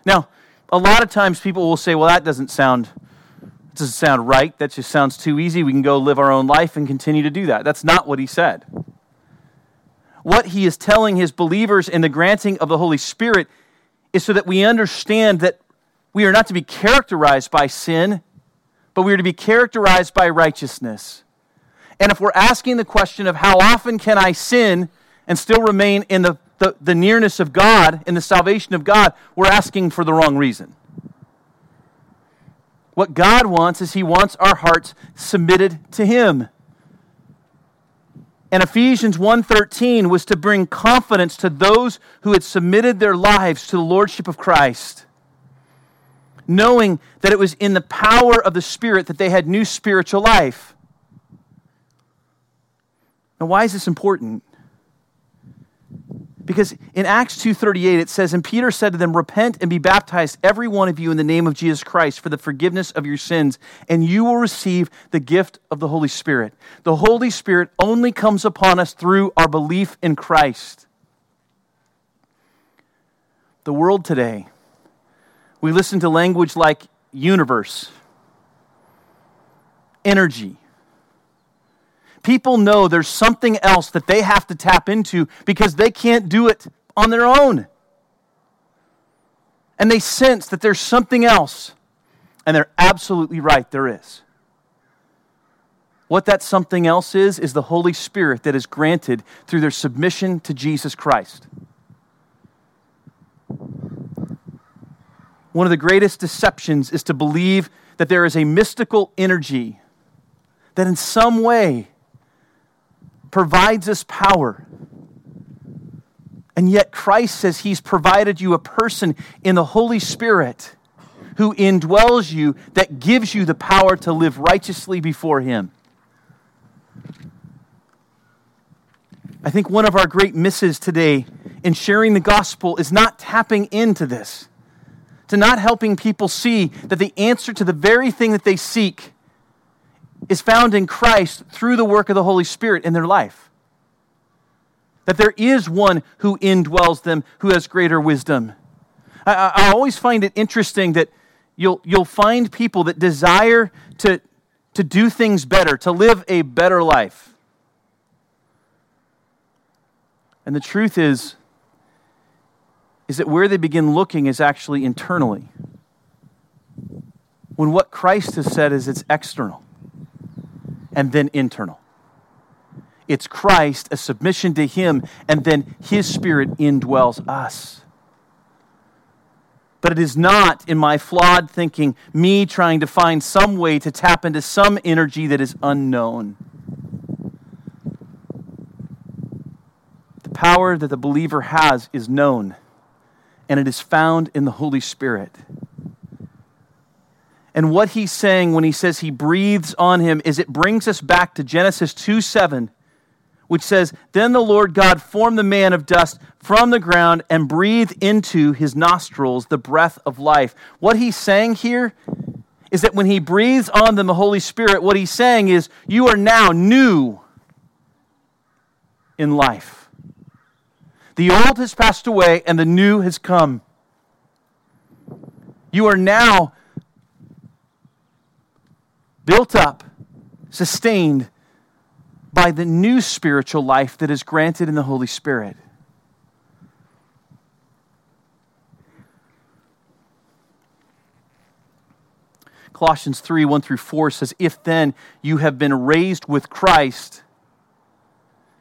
Now, 0.05 0.27
a 0.71 0.77
lot 0.77 1.03
of 1.03 1.09
times 1.09 1.39
people 1.39 1.67
will 1.67 1.77
say, 1.77 1.95
Well, 1.95 2.07
that 2.07 2.23
doesn't 2.23 2.49
sound 2.49 2.89
doesn't 3.75 3.93
sound 3.93 4.27
right. 4.27 4.57
That 4.57 4.71
just 4.71 4.91
sounds 4.91 5.17
too 5.17 5.39
easy. 5.39 5.63
We 5.63 5.71
can 5.71 5.81
go 5.81 5.97
live 5.97 6.19
our 6.19 6.31
own 6.31 6.47
life 6.47 6.75
and 6.75 6.85
continue 6.85 7.23
to 7.23 7.29
do 7.29 7.45
that. 7.45 7.63
That's 7.63 7.83
not 7.83 8.07
what 8.07 8.19
he 8.19 8.25
said. 8.25 8.65
What 10.23 10.47
he 10.47 10.65
is 10.65 10.77
telling 10.77 11.15
his 11.15 11.31
believers 11.31 11.87
in 11.87 12.01
the 12.01 12.09
granting 12.09 12.59
of 12.59 12.67
the 12.67 12.77
Holy 12.77 12.97
Spirit 12.97 13.47
is 14.11 14.23
so 14.23 14.33
that 14.33 14.45
we 14.45 14.63
understand 14.63 15.39
that 15.39 15.61
we 16.13 16.25
are 16.25 16.31
not 16.31 16.47
to 16.47 16.53
be 16.53 16.61
characterized 16.61 17.51
by 17.51 17.67
sin, 17.67 18.21
but 18.99 19.03
we 19.03 19.13
are 19.13 19.17
to 19.17 19.23
be 19.23 19.31
characterized 19.31 20.13
by 20.13 20.27
righteousness. 20.27 21.23
And 22.01 22.11
if 22.11 22.19
we're 22.19 22.33
asking 22.35 22.75
the 22.75 22.83
question 22.83 23.27
of 23.27 23.37
how 23.37 23.57
often 23.57 23.97
can 23.97 24.17
I 24.17 24.33
sin 24.33 24.89
and 25.25 25.39
still 25.39 25.61
remain 25.61 26.03
in 26.09 26.21
the, 26.21 26.37
the, 26.57 26.75
the 26.81 26.93
nearness 26.93 27.39
of 27.39 27.53
God, 27.53 28.03
in 28.05 28.13
the 28.13 28.19
salvation 28.19 28.75
of 28.75 28.83
God, 28.83 29.13
we're 29.37 29.47
asking 29.47 29.91
for 29.91 30.03
the 30.03 30.13
wrong 30.13 30.35
reason. 30.35 30.75
What 32.93 33.13
God 33.13 33.45
wants 33.45 33.81
is 33.81 33.93
He 33.93 34.03
wants 34.03 34.35
our 34.35 34.57
hearts 34.57 34.93
submitted 35.15 35.89
to 35.93 36.05
Him. 36.05 36.49
And 38.51 38.61
Ephesians 38.61 39.17
1:13 39.17 40.09
was 40.09 40.25
to 40.25 40.35
bring 40.35 40.67
confidence 40.67 41.37
to 41.37 41.49
those 41.49 42.01
who 42.23 42.33
had 42.33 42.43
submitted 42.43 42.99
their 42.99 43.15
lives 43.15 43.65
to 43.67 43.77
the 43.77 43.81
lordship 43.81 44.27
of 44.27 44.35
Christ, 44.35 45.05
knowing 46.49 46.99
that 47.21 47.31
it 47.31 47.39
was 47.39 47.53
in 47.59 47.73
the 47.73 47.81
power 47.81 48.43
of 48.43 48.53
the 48.53 48.61
Spirit 48.61 49.05
that 49.05 49.17
they 49.17 49.29
had 49.29 49.47
new 49.47 49.63
spiritual 49.63 50.21
life. 50.21 50.75
Now, 53.39 53.45
why 53.45 53.63
is 53.63 53.71
this 53.71 53.87
important? 53.87 54.43
Because 56.43 56.75
in 56.95 57.05
Acts 57.05 57.37
2:38 57.37 57.99
it 57.99 58.09
says 58.09 58.33
and 58.33 58.43
Peter 58.43 58.71
said 58.71 58.93
to 58.93 58.97
them 58.97 59.15
repent 59.15 59.59
and 59.61 59.69
be 59.69 59.77
baptized 59.77 60.39
every 60.43 60.67
one 60.67 60.89
of 60.89 60.99
you 60.99 61.11
in 61.11 61.17
the 61.17 61.23
name 61.23 61.45
of 61.45 61.53
Jesus 61.53 61.83
Christ 61.83 62.19
for 62.19 62.29
the 62.29 62.39
forgiveness 62.39 62.89
of 62.91 63.05
your 63.05 63.17
sins 63.17 63.59
and 63.87 64.03
you 64.03 64.25
will 64.25 64.37
receive 64.37 64.89
the 65.11 65.19
gift 65.19 65.59
of 65.69 65.79
the 65.79 65.89
Holy 65.89 66.07
Spirit. 66.07 66.53
The 66.83 66.95
Holy 66.95 67.29
Spirit 67.29 67.69
only 67.77 68.11
comes 68.11 68.45
upon 68.45 68.79
us 68.79 68.93
through 68.93 69.31
our 69.37 69.47
belief 69.47 69.95
in 70.01 70.15
Christ. 70.15 70.87
The 73.63 73.73
world 73.73 74.03
today 74.03 74.47
we 75.61 75.71
listen 75.71 75.99
to 76.01 76.09
language 76.09 76.55
like 76.55 76.83
universe, 77.11 77.91
energy, 80.05 80.57
people 82.23 82.57
know 82.57 82.87
there's 82.87 83.07
something 83.07 83.57
else 83.59 83.89
that 83.91 84.07
they 84.07 84.21
have 84.21 84.47
to 84.47 84.55
tap 84.55 84.89
into 84.89 85.27
because 85.45 85.75
they 85.75 85.91
can't 85.91 86.29
do 86.29 86.47
it 86.47 86.67
on 86.95 87.09
their 87.09 87.25
own. 87.25 87.67
And 89.77 89.89
they 89.89 89.99
sense 89.99 90.47
that 90.47 90.61
there's 90.61 90.79
something 90.79 91.23
else. 91.23 91.73
And 92.45 92.55
they're 92.55 92.69
absolutely 92.77 93.39
right, 93.39 93.69
there 93.71 93.87
is. 93.87 94.21
What 96.07 96.25
that 96.25 96.41
something 96.41 96.87
else 96.87 97.13
is, 97.13 97.37
is 97.37 97.53
the 97.53 97.63
Holy 97.63 97.93
Spirit 97.93 98.43
that 98.43 98.55
is 98.55 98.65
granted 98.65 99.23
through 99.45 99.61
their 99.61 99.71
submission 99.71 100.39
to 100.41 100.53
Jesus 100.53 100.95
Christ. 100.95 101.47
One 105.51 105.65
of 105.65 105.71
the 105.71 105.77
greatest 105.77 106.19
deceptions 106.19 106.91
is 106.91 107.03
to 107.03 107.13
believe 107.13 107.69
that 107.97 108.09
there 108.09 108.25
is 108.25 108.35
a 108.35 108.43
mystical 108.43 109.11
energy 109.17 109.79
that 110.75 110.87
in 110.87 110.95
some 110.95 111.41
way 111.41 111.87
provides 113.31 113.89
us 113.89 114.05
power. 114.07 114.65
And 116.55 116.69
yet, 116.69 116.91
Christ 116.91 117.39
says 117.39 117.59
He's 117.59 117.81
provided 117.81 118.41
you 118.41 118.53
a 118.53 118.59
person 118.59 119.15
in 119.43 119.55
the 119.55 119.63
Holy 119.63 119.99
Spirit 119.99 120.75
who 121.37 121.55
indwells 121.55 122.33
you 122.33 122.55
that 122.73 122.99
gives 122.99 123.33
you 123.33 123.45
the 123.45 123.55
power 123.55 123.95
to 123.95 124.11
live 124.11 124.39
righteously 124.39 124.99
before 124.99 125.39
Him. 125.39 125.71
I 129.41 129.49
think 129.49 129.69
one 129.69 129.85
of 129.85 129.95
our 129.95 130.05
great 130.05 130.35
misses 130.35 130.79
today 130.79 131.25
in 131.63 131.73
sharing 131.73 132.13
the 132.13 132.19
gospel 132.19 132.75
is 132.75 132.91
not 132.91 133.17
tapping 133.17 133.65
into 133.67 134.05
this, 134.05 134.48
to 135.29 135.37
not 135.37 135.59
helping 135.59 135.95
people 135.95 136.27
see 136.27 136.67
that 136.83 136.97
the 136.97 137.13
answer 137.15 137.53
to 137.53 137.63
the 137.63 137.73
very 137.73 138.11
thing 138.11 138.31
that 138.31 138.43
they 138.43 138.55
seek 138.55 139.13
is 140.27 140.41
found 140.41 140.73
in 140.73 140.85
Christ 140.85 141.43
through 141.49 141.77
the 141.77 141.85
work 141.85 142.09
of 142.09 142.15
the 142.15 142.23
Holy 142.23 142.43
Spirit 142.43 142.83
in 142.83 142.93
their 142.93 143.07
life. 143.07 143.49
That 145.05 145.17
there 145.17 145.33
is 145.37 145.69
one 145.69 146.03
who 146.17 146.37
indwells 146.39 147.03
them 147.03 147.23
who 147.39 147.49
has 147.49 147.67
greater 147.67 148.01
wisdom. 148.01 148.53
I, 149.25 149.51
I 149.55 149.71
always 149.71 149.97
find 149.97 150.23
it 150.23 150.33
interesting 150.35 150.93
that 150.93 151.09
you'll, 151.55 151.79
you'll 151.83 152.05
find 152.05 152.51
people 152.51 152.83
that 152.85 152.99
desire 152.99 153.71
to, 153.99 154.21
to 154.73 154.83
do 154.83 155.09
things 155.09 155.45
better, 155.45 155.77
to 155.77 155.91
live 155.91 156.23
a 156.27 156.41
better 156.41 156.83
life. 156.83 157.33
And 160.45 160.55
the 160.55 160.59
truth 160.59 160.97
is, 160.97 161.35
is 163.09 163.17
that 163.17 163.27
where 163.27 163.47
they 163.47 163.57
begin 163.57 163.95
looking 163.95 164.27
is 164.27 164.39
actually 164.39 164.85
internally. 164.85 165.49
When 167.55 167.71
what 167.71 167.89
Christ 167.89 168.35
has 168.35 168.53
said 168.53 168.71
is 168.71 168.87
it's 168.87 169.03
external 169.09 169.63
and 170.93 171.11
then 171.11 171.31
internal. 171.33 171.79
It's 173.07 173.25
Christ, 173.25 173.87
a 173.91 173.97
submission 173.97 174.53
to 174.53 174.67
Him, 174.67 175.03
and 175.27 175.43
then 175.43 175.75
His 175.83 176.07
Spirit 176.07 176.55
indwells 176.57 177.27
us. 177.27 177.81
But 179.81 179.93
it 179.93 179.99
is 179.99 180.15
not, 180.15 180.69
in 180.69 180.77
my 180.77 180.99
flawed 180.99 181.49
thinking, 181.49 181.95
me 182.13 182.45
trying 182.45 182.79
to 182.81 182.87
find 182.87 183.23
some 183.23 183.57
way 183.57 183.79
to 183.79 183.89
tap 183.89 184.23
into 184.23 184.41
some 184.43 184.77
energy 184.85 185.25
that 185.25 185.41
is 185.41 185.55
unknown. 185.63 186.37
The 190.21 190.29
power 190.29 190.77
that 190.77 190.89
the 190.89 190.97
believer 190.97 191.41
has 191.41 191.89
is 191.91 192.07
known, 192.07 192.55
and 193.49 193.59
it 193.59 193.67
is 193.67 193.81
found 193.81 194.29
in 194.35 194.45
the 194.45 194.51
Holy 194.51 194.79
Spirit. 194.79 195.35
And 197.55 197.71
what 197.71 197.89
he's 197.89 198.11
saying 198.11 198.53
when 198.53 198.63
he 198.63 198.71
says 198.71 198.99
he 198.99 199.09
breathes 199.09 199.73
on 199.77 199.99
him 199.99 200.21
is 200.23 200.37
it 200.37 200.47
brings 200.47 200.87
us 200.87 201.01
back 201.01 201.33
to 201.35 201.43
Genesis 201.43 201.93
2 201.95 202.21
7, 202.21 202.69
which 203.47 203.63
says, 203.63 203.91
Then 204.11 204.31
the 204.31 204.39
Lord 204.39 204.75
God 204.75 205.01
formed 205.01 205.37
the 205.37 205.43
man 205.43 205.73
of 205.73 205.87
dust 205.87 206.19
from 206.37 206.69
the 206.69 206.79
ground 206.79 207.23
and 207.27 207.49
breathed 207.49 208.01
into 208.01 208.53
his 208.53 208.75
nostrils 208.75 209.47
the 209.47 209.57
breath 209.57 209.97
of 210.05 210.19
life. 210.19 210.53
What 210.79 210.97
he's 210.97 211.17
saying 211.17 211.55
here 211.55 211.93
is 212.71 212.81
that 212.81 212.93
when 212.93 213.07
he 213.07 213.19
breathes 213.19 213.67
on 213.69 213.95
them 213.95 214.05
the 214.05 214.13
Holy 214.13 214.39
Spirit, 214.39 214.83
what 214.83 214.95
he's 214.95 215.11
saying 215.11 215.49
is, 215.49 215.69
You 215.87 216.07
are 216.07 216.17
now 216.17 216.49
new 216.49 217.19
in 219.17 219.35
life. 219.35 219.78
The 221.19 221.31
old 221.31 221.57
has 221.57 221.75
passed 221.75 222.07
away 222.07 222.43
and 222.47 222.57
the 222.57 222.63
new 222.63 223.01
has 223.01 223.17
come. 223.17 223.59
You 225.69 225.85
are 225.87 225.97
now 225.97 226.53
built 229.25 229.53
up, 229.53 229.83
sustained 230.49 231.29
by 232.31 232.51
the 232.51 232.63
new 232.63 233.01
spiritual 233.01 233.65
life 233.65 233.97
that 233.97 234.09
is 234.09 234.23
granted 234.23 234.69
in 234.69 234.75
the 234.75 234.83
Holy 234.83 235.07
Spirit. 235.07 235.57
Colossians 242.71 243.19
3 243.19 243.43
1 243.43 243.59
through 243.59 243.75
4 243.75 244.09
says, 244.09 244.33
If 244.39 244.63
then 244.63 244.93
you 245.21 245.35
have 245.35 245.57
been 245.57 245.83
raised 245.83 246.29
with 246.29 246.49
Christ, 246.49 247.23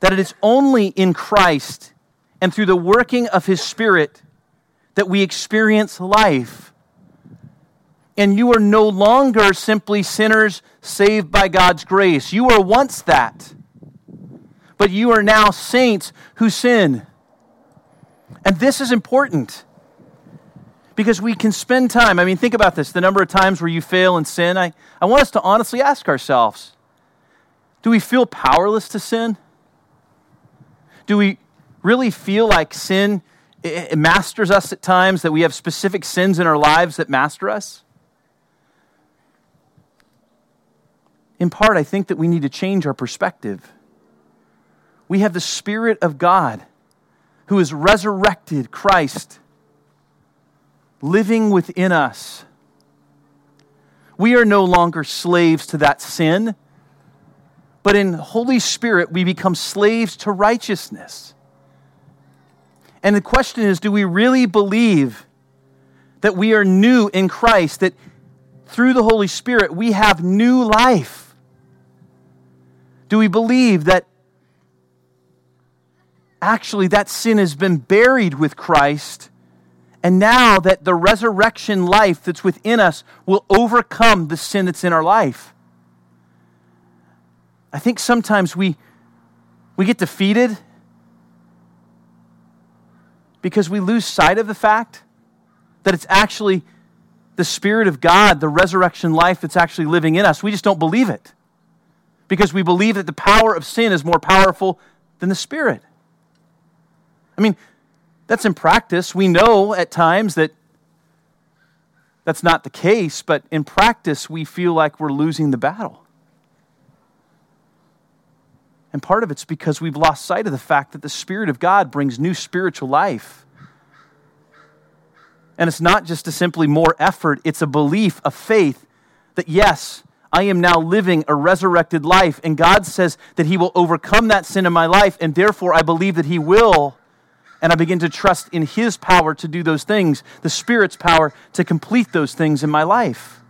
that 0.00 0.12
it 0.12 0.18
is 0.18 0.34
only 0.42 0.88
in 0.88 1.12
Christ 1.14 1.92
and 2.40 2.52
through 2.52 2.66
the 2.66 2.76
working 2.76 3.28
of 3.28 3.46
his 3.46 3.62
Spirit 3.62 4.22
that 4.94 5.08
we 5.08 5.22
experience 5.22 6.00
life 6.00 6.72
and 8.16 8.36
you 8.36 8.52
are 8.54 8.60
no 8.60 8.88
longer 8.88 9.52
simply 9.52 10.02
sinners 10.02 10.62
saved 10.80 11.30
by 11.30 11.48
God's 11.48 11.84
grace. 11.84 12.32
You 12.32 12.44
were 12.44 12.60
once 12.60 13.02
that, 13.02 13.54
but 14.78 14.90
you 14.90 15.10
are 15.10 15.22
now 15.22 15.50
saints 15.50 16.12
who 16.36 16.48
sin. 16.48 17.06
And 18.44 18.58
this 18.58 18.80
is 18.80 18.90
important 18.90 19.64
because 20.94 21.20
we 21.20 21.34
can 21.34 21.52
spend 21.52 21.90
time. 21.90 22.18
I 22.18 22.24
mean, 22.24 22.36
think 22.36 22.54
about 22.54 22.74
this 22.74 22.92
the 22.92 23.00
number 23.00 23.20
of 23.22 23.28
times 23.28 23.60
where 23.60 23.68
you 23.68 23.82
fail 23.82 24.16
and 24.16 24.26
sin. 24.26 24.56
I, 24.56 24.72
I 25.00 25.04
want 25.04 25.22
us 25.22 25.30
to 25.32 25.42
honestly 25.42 25.82
ask 25.82 26.08
ourselves 26.08 26.72
do 27.82 27.90
we 27.90 28.00
feel 28.00 28.26
powerless 28.26 28.88
to 28.88 28.98
sin? 28.98 29.36
Do 31.06 31.16
we 31.16 31.38
really 31.82 32.10
feel 32.10 32.48
like 32.48 32.74
sin 32.74 33.22
masters 33.96 34.50
us 34.50 34.72
at 34.72 34.82
times, 34.82 35.22
that 35.22 35.32
we 35.32 35.40
have 35.42 35.54
specific 35.54 36.04
sins 36.04 36.38
in 36.38 36.46
our 36.46 36.58
lives 36.58 36.96
that 36.96 37.08
master 37.08 37.48
us? 37.48 37.82
In 41.38 41.50
part, 41.50 41.76
I 41.76 41.82
think 41.82 42.08
that 42.08 42.16
we 42.16 42.28
need 42.28 42.42
to 42.42 42.48
change 42.48 42.86
our 42.86 42.94
perspective. 42.94 43.72
We 45.08 45.20
have 45.20 45.32
the 45.32 45.40
Spirit 45.40 45.98
of 46.02 46.18
God 46.18 46.64
who 47.46 47.58
has 47.58 47.72
resurrected 47.72 48.70
Christ 48.70 49.38
living 51.00 51.50
within 51.50 51.92
us. 51.92 52.44
We 54.18 54.34
are 54.34 54.44
no 54.44 54.64
longer 54.64 55.04
slaves 55.04 55.66
to 55.68 55.78
that 55.78 56.00
sin, 56.00 56.56
but 57.86 57.94
in 57.94 58.14
Holy 58.14 58.58
Spirit, 58.58 59.12
we 59.12 59.22
become 59.22 59.54
slaves 59.54 60.16
to 60.16 60.32
righteousness. 60.32 61.34
And 63.00 63.14
the 63.14 63.20
question 63.20 63.62
is 63.62 63.78
do 63.78 63.92
we 63.92 64.02
really 64.02 64.44
believe 64.44 65.24
that 66.20 66.36
we 66.36 66.52
are 66.52 66.64
new 66.64 67.08
in 67.14 67.28
Christ, 67.28 67.78
that 67.78 67.94
through 68.66 68.92
the 68.92 69.04
Holy 69.04 69.28
Spirit 69.28 69.72
we 69.72 69.92
have 69.92 70.20
new 70.20 70.64
life? 70.64 71.36
Do 73.08 73.18
we 73.18 73.28
believe 73.28 73.84
that 73.84 74.08
actually 76.42 76.88
that 76.88 77.08
sin 77.08 77.38
has 77.38 77.54
been 77.54 77.76
buried 77.76 78.34
with 78.34 78.56
Christ. 78.56 79.30
And 80.02 80.18
now 80.18 80.58
that 80.58 80.82
the 80.82 80.96
resurrection 80.96 81.86
life 81.86 82.24
that's 82.24 82.42
within 82.42 82.80
us 82.80 83.04
will 83.26 83.44
overcome 83.48 84.26
the 84.26 84.36
sin 84.36 84.66
that's 84.66 84.82
in 84.82 84.92
our 84.92 85.04
life. 85.04 85.54
I 87.76 87.78
think 87.78 87.98
sometimes 87.98 88.56
we, 88.56 88.74
we 89.76 89.84
get 89.84 89.98
defeated 89.98 90.56
because 93.42 93.68
we 93.68 93.80
lose 93.80 94.06
sight 94.06 94.38
of 94.38 94.46
the 94.46 94.54
fact 94.54 95.02
that 95.82 95.92
it's 95.92 96.06
actually 96.08 96.62
the 97.36 97.44
Spirit 97.44 97.86
of 97.86 98.00
God, 98.00 98.40
the 98.40 98.48
resurrection 98.48 99.12
life 99.12 99.42
that's 99.42 99.58
actually 99.58 99.84
living 99.84 100.14
in 100.14 100.24
us. 100.24 100.42
We 100.42 100.50
just 100.50 100.64
don't 100.64 100.78
believe 100.78 101.10
it 101.10 101.34
because 102.28 102.54
we 102.54 102.62
believe 102.62 102.94
that 102.94 103.04
the 103.04 103.12
power 103.12 103.54
of 103.54 103.62
sin 103.62 103.92
is 103.92 104.06
more 104.06 104.18
powerful 104.18 104.80
than 105.18 105.28
the 105.28 105.34
Spirit. 105.34 105.82
I 107.36 107.42
mean, 107.42 107.56
that's 108.26 108.46
in 108.46 108.54
practice. 108.54 109.14
We 109.14 109.28
know 109.28 109.74
at 109.74 109.90
times 109.90 110.34
that 110.36 110.52
that's 112.24 112.42
not 112.42 112.64
the 112.64 112.70
case, 112.70 113.20
but 113.20 113.42
in 113.50 113.64
practice, 113.64 114.30
we 114.30 114.46
feel 114.46 114.72
like 114.72 114.98
we're 114.98 115.12
losing 115.12 115.50
the 115.50 115.58
battle. 115.58 116.05
And 118.96 119.02
part 119.02 119.22
of 119.22 119.30
it's 119.30 119.44
because 119.44 119.78
we've 119.78 119.94
lost 119.94 120.24
sight 120.24 120.46
of 120.46 120.52
the 120.52 120.58
fact 120.58 120.92
that 120.92 121.02
the 121.02 121.10
Spirit 121.10 121.50
of 121.50 121.58
God 121.58 121.90
brings 121.90 122.18
new 122.18 122.32
spiritual 122.32 122.88
life. 122.88 123.44
And 125.58 125.68
it's 125.68 125.82
not 125.82 126.06
just 126.06 126.26
a 126.26 126.32
simply 126.32 126.66
more 126.66 126.96
effort, 126.98 127.42
it's 127.44 127.60
a 127.60 127.66
belief, 127.66 128.22
a 128.24 128.30
faith 128.30 128.86
that 129.34 129.50
yes, 129.50 130.02
I 130.32 130.44
am 130.44 130.62
now 130.62 130.80
living 130.80 131.26
a 131.28 131.34
resurrected 131.34 132.06
life. 132.06 132.40
And 132.42 132.56
God 132.56 132.86
says 132.86 133.18
that 133.34 133.44
He 133.44 133.58
will 133.58 133.70
overcome 133.74 134.28
that 134.28 134.46
sin 134.46 134.64
in 134.64 134.72
my 134.72 134.86
life, 134.86 135.18
and 135.20 135.34
therefore 135.34 135.74
I 135.74 135.82
believe 135.82 136.14
that 136.14 136.24
He 136.24 136.38
will. 136.38 136.96
And 137.60 137.72
I 137.72 137.74
begin 137.74 137.98
to 137.98 138.08
trust 138.08 138.48
in 138.50 138.62
His 138.62 138.96
power 138.96 139.34
to 139.34 139.46
do 139.46 139.62
those 139.62 139.84
things, 139.84 140.22
the 140.40 140.48
Spirit's 140.48 140.96
power 140.96 141.34
to 141.52 141.64
complete 141.64 142.12
those 142.12 142.32
things 142.32 142.64
in 142.64 142.70
my 142.70 142.82
life. 142.82 143.42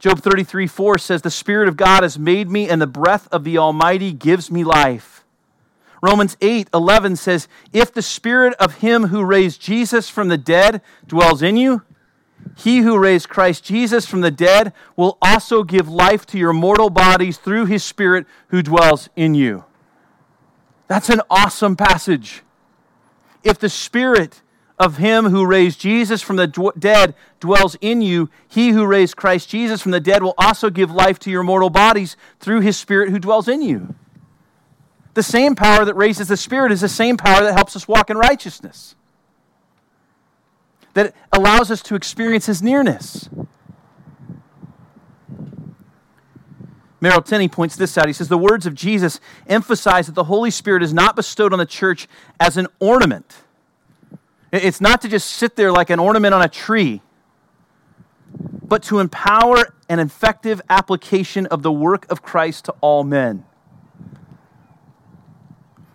Job 0.00 0.20
33 0.20 0.66
4 0.66 0.98
says, 0.98 1.22
The 1.22 1.30
Spirit 1.30 1.68
of 1.68 1.76
God 1.76 2.02
has 2.02 2.18
made 2.18 2.50
me, 2.50 2.68
and 2.68 2.82
the 2.82 2.86
breath 2.86 3.28
of 3.30 3.44
the 3.44 3.58
Almighty 3.58 4.12
gives 4.12 4.50
me 4.50 4.64
life. 4.64 5.24
Romans 6.02 6.36
8 6.40 6.68
11 6.72 7.16
says, 7.16 7.46
If 7.72 7.92
the 7.92 8.02
Spirit 8.02 8.54
of 8.54 8.78
Him 8.78 9.08
who 9.08 9.22
raised 9.22 9.60
Jesus 9.60 10.08
from 10.08 10.28
the 10.28 10.38
dead 10.38 10.80
dwells 11.06 11.42
in 11.42 11.58
you, 11.58 11.82
he 12.56 12.78
who 12.78 12.98
raised 12.98 13.28
Christ 13.28 13.64
Jesus 13.64 14.06
from 14.06 14.22
the 14.22 14.30
dead 14.30 14.72
will 14.96 15.18
also 15.20 15.62
give 15.62 15.88
life 15.88 16.26
to 16.26 16.38
your 16.38 16.54
mortal 16.54 16.90
bodies 16.90 17.38
through 17.38 17.66
his 17.66 17.84
Spirit 17.84 18.26
who 18.48 18.62
dwells 18.62 19.10
in 19.14 19.34
you. 19.34 19.64
That's 20.88 21.10
an 21.10 21.20
awesome 21.30 21.76
passage. 21.76 22.42
If 23.42 23.58
the 23.58 23.68
Spirit 23.68 24.40
of 24.80 24.96
him 24.96 25.26
who 25.26 25.44
raised 25.46 25.78
Jesus 25.78 26.22
from 26.22 26.36
the 26.36 26.46
dead 26.78 27.14
dwells 27.38 27.76
in 27.82 28.00
you, 28.00 28.30
he 28.48 28.70
who 28.70 28.86
raised 28.86 29.14
Christ 29.14 29.50
Jesus 29.50 29.82
from 29.82 29.92
the 29.92 30.00
dead 30.00 30.22
will 30.22 30.34
also 30.38 30.70
give 30.70 30.90
life 30.90 31.18
to 31.20 31.30
your 31.30 31.42
mortal 31.42 31.70
bodies 31.70 32.16
through 32.40 32.62
his 32.62 32.78
Spirit 32.78 33.10
who 33.10 33.18
dwells 33.18 33.46
in 33.46 33.60
you. 33.60 33.94
The 35.14 35.22
same 35.22 35.54
power 35.54 35.84
that 35.84 35.94
raises 35.94 36.28
the 36.28 36.36
Spirit 36.36 36.72
is 36.72 36.80
the 36.80 36.88
same 36.88 37.18
power 37.18 37.44
that 37.44 37.52
helps 37.52 37.76
us 37.76 37.86
walk 37.86 38.08
in 38.08 38.16
righteousness 38.16 38.96
that 40.94 41.14
allows 41.32 41.70
us 41.70 41.82
to 41.82 41.94
experience 41.94 42.46
his 42.46 42.62
nearness. 42.62 43.28
Merrill 47.00 47.22
Tenney 47.22 47.48
points 47.48 47.76
this 47.76 47.96
out. 47.96 48.08
He 48.08 48.12
says 48.12 48.28
the 48.28 48.36
words 48.36 48.66
of 48.66 48.74
Jesus 48.74 49.20
emphasize 49.46 50.06
that 50.06 50.14
the 50.14 50.24
Holy 50.24 50.50
Spirit 50.50 50.82
is 50.82 50.92
not 50.92 51.16
bestowed 51.16 51.52
on 51.52 51.58
the 51.58 51.66
church 51.66 52.08
as 52.38 52.56
an 52.56 52.66
ornament. 52.78 53.36
It's 54.52 54.80
not 54.80 55.02
to 55.02 55.08
just 55.08 55.30
sit 55.30 55.56
there 55.56 55.72
like 55.72 55.90
an 55.90 55.98
ornament 55.98 56.34
on 56.34 56.42
a 56.42 56.48
tree, 56.48 57.02
but 58.62 58.82
to 58.84 58.98
empower 58.98 59.74
an 59.88 59.98
effective 59.98 60.60
application 60.68 61.46
of 61.46 61.62
the 61.62 61.72
work 61.72 62.10
of 62.10 62.22
Christ 62.22 62.66
to 62.66 62.74
all 62.80 63.04
men. 63.04 63.44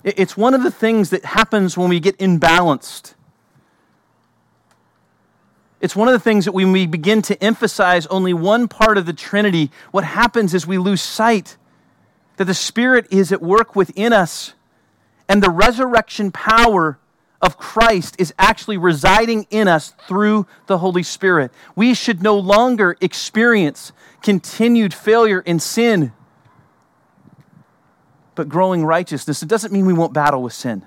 It's 0.04 0.38
one 0.38 0.54
of 0.54 0.63
the 0.63 0.72
things 0.72 1.10
that 1.10 1.26
happens 1.26 1.78
when 1.78 1.89
we 1.89 2.00
get 2.00 2.18
imbalanced 2.20 3.15
it's 5.86 5.96
one 5.96 6.08
of 6.08 6.13
the 6.13 6.20
things 6.20 6.46
that 6.46 6.54
when 6.54 6.72
we 6.72 6.88
begin 6.88 7.22
to 7.22 7.44
emphasize 7.44 8.08
only 8.08 8.34
one 8.34 8.68
part 8.68 8.98
of 8.98 9.06
the 9.06 9.13
Trinity, 9.13 9.70
what 9.91 10.04
happens 10.04 10.56
is 10.56 10.65
we 10.65 10.80
lose 10.80 11.00
sight 11.00 11.58
that 12.38 12.46
the 12.46 12.56
Spirit 12.56 13.06
is 13.12 13.32
at 13.32 13.39
work 13.39 13.76
within 13.76 14.12
us 14.12 14.56
and 15.30 15.44
the 15.44 15.50
resurrection 15.52 16.32
power 16.32 16.98
of 17.45 17.58
Christ 17.58 18.15
is 18.17 18.34
actually 18.39 18.77
residing 18.77 19.45
in 19.51 19.67
us 19.67 19.93
through 20.08 20.47
the 20.65 20.79
Holy 20.79 21.03
Spirit. 21.03 21.51
We 21.75 21.93
should 21.93 22.23
no 22.23 22.38
longer 22.38 22.97
experience 22.99 23.91
continued 24.23 24.93
failure 24.93 25.41
in 25.41 25.60
sin, 25.60 26.12
but 28.34 28.49
growing 28.49 28.84
righteousness. 28.84 29.43
It 29.43 29.49
doesn't 29.49 29.71
mean 29.71 29.86
we 29.86 29.93
won't 29.93 30.13
battle 30.13 30.41
with 30.41 30.53
sin. 30.53 30.86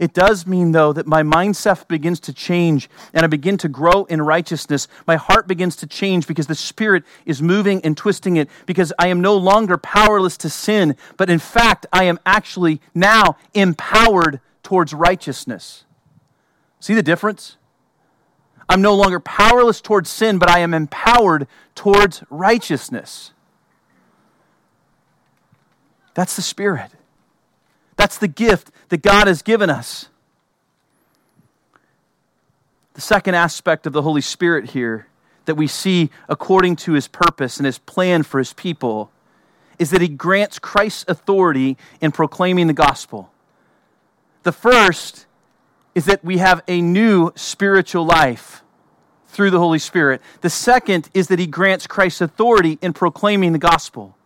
It 0.00 0.12
does 0.12 0.46
mean, 0.46 0.72
though, 0.72 0.92
that 0.92 1.06
my 1.06 1.22
mindset 1.22 1.88
begins 1.88 2.20
to 2.20 2.32
change 2.32 2.88
and 3.12 3.24
I 3.24 3.26
begin 3.26 3.56
to 3.58 3.68
grow 3.68 4.04
in 4.04 4.22
righteousness. 4.22 4.86
My 5.06 5.16
heart 5.16 5.48
begins 5.48 5.74
to 5.76 5.86
change 5.86 6.26
because 6.26 6.46
the 6.46 6.54
Spirit 6.54 7.04
is 7.26 7.42
moving 7.42 7.80
and 7.84 7.96
twisting 7.96 8.36
it 8.36 8.48
because 8.66 8.92
I 8.98 9.08
am 9.08 9.20
no 9.20 9.36
longer 9.36 9.76
powerless 9.76 10.36
to 10.38 10.50
sin, 10.50 10.96
but 11.16 11.30
in 11.30 11.40
fact, 11.40 11.86
I 11.92 12.04
am 12.04 12.20
actually 12.24 12.80
now 12.94 13.36
empowered 13.54 14.40
towards 14.68 14.92
righteousness. 14.92 15.86
See 16.78 16.92
the 16.92 17.02
difference? 17.02 17.56
I'm 18.68 18.82
no 18.82 18.94
longer 18.94 19.18
powerless 19.18 19.80
towards 19.80 20.10
sin, 20.10 20.36
but 20.38 20.50
I 20.50 20.58
am 20.58 20.74
empowered 20.74 21.46
towards 21.74 22.22
righteousness. 22.28 23.32
That's 26.12 26.36
the 26.36 26.42
Spirit. 26.42 26.90
That's 27.96 28.18
the 28.18 28.28
gift 28.28 28.70
that 28.90 29.00
God 29.00 29.26
has 29.26 29.40
given 29.40 29.70
us. 29.70 30.10
The 32.92 33.00
second 33.00 33.36
aspect 33.36 33.86
of 33.86 33.94
the 33.94 34.02
Holy 34.02 34.20
Spirit 34.20 34.72
here 34.72 35.06
that 35.46 35.54
we 35.54 35.66
see 35.66 36.10
according 36.28 36.76
to 36.76 36.92
his 36.92 37.08
purpose 37.08 37.56
and 37.56 37.64
his 37.64 37.78
plan 37.78 38.22
for 38.22 38.36
his 38.36 38.52
people 38.52 39.10
is 39.78 39.88
that 39.92 40.02
he 40.02 40.08
grants 40.08 40.58
Christ's 40.58 41.06
authority 41.08 41.78
in 42.02 42.12
proclaiming 42.12 42.66
the 42.66 42.74
gospel. 42.74 43.32
The 44.48 44.52
first 44.52 45.26
is 45.94 46.06
that 46.06 46.24
we 46.24 46.38
have 46.38 46.62
a 46.66 46.80
new 46.80 47.32
spiritual 47.34 48.06
life 48.06 48.62
through 49.26 49.50
the 49.50 49.58
Holy 49.58 49.78
Spirit. 49.78 50.22
The 50.40 50.48
second 50.48 51.10
is 51.12 51.28
that 51.28 51.38
he 51.38 51.46
grants 51.46 51.86
Christ's 51.86 52.22
authority 52.22 52.78
in 52.80 52.94
proclaiming 52.94 53.52
the 53.52 53.58
gospel. 53.58 54.16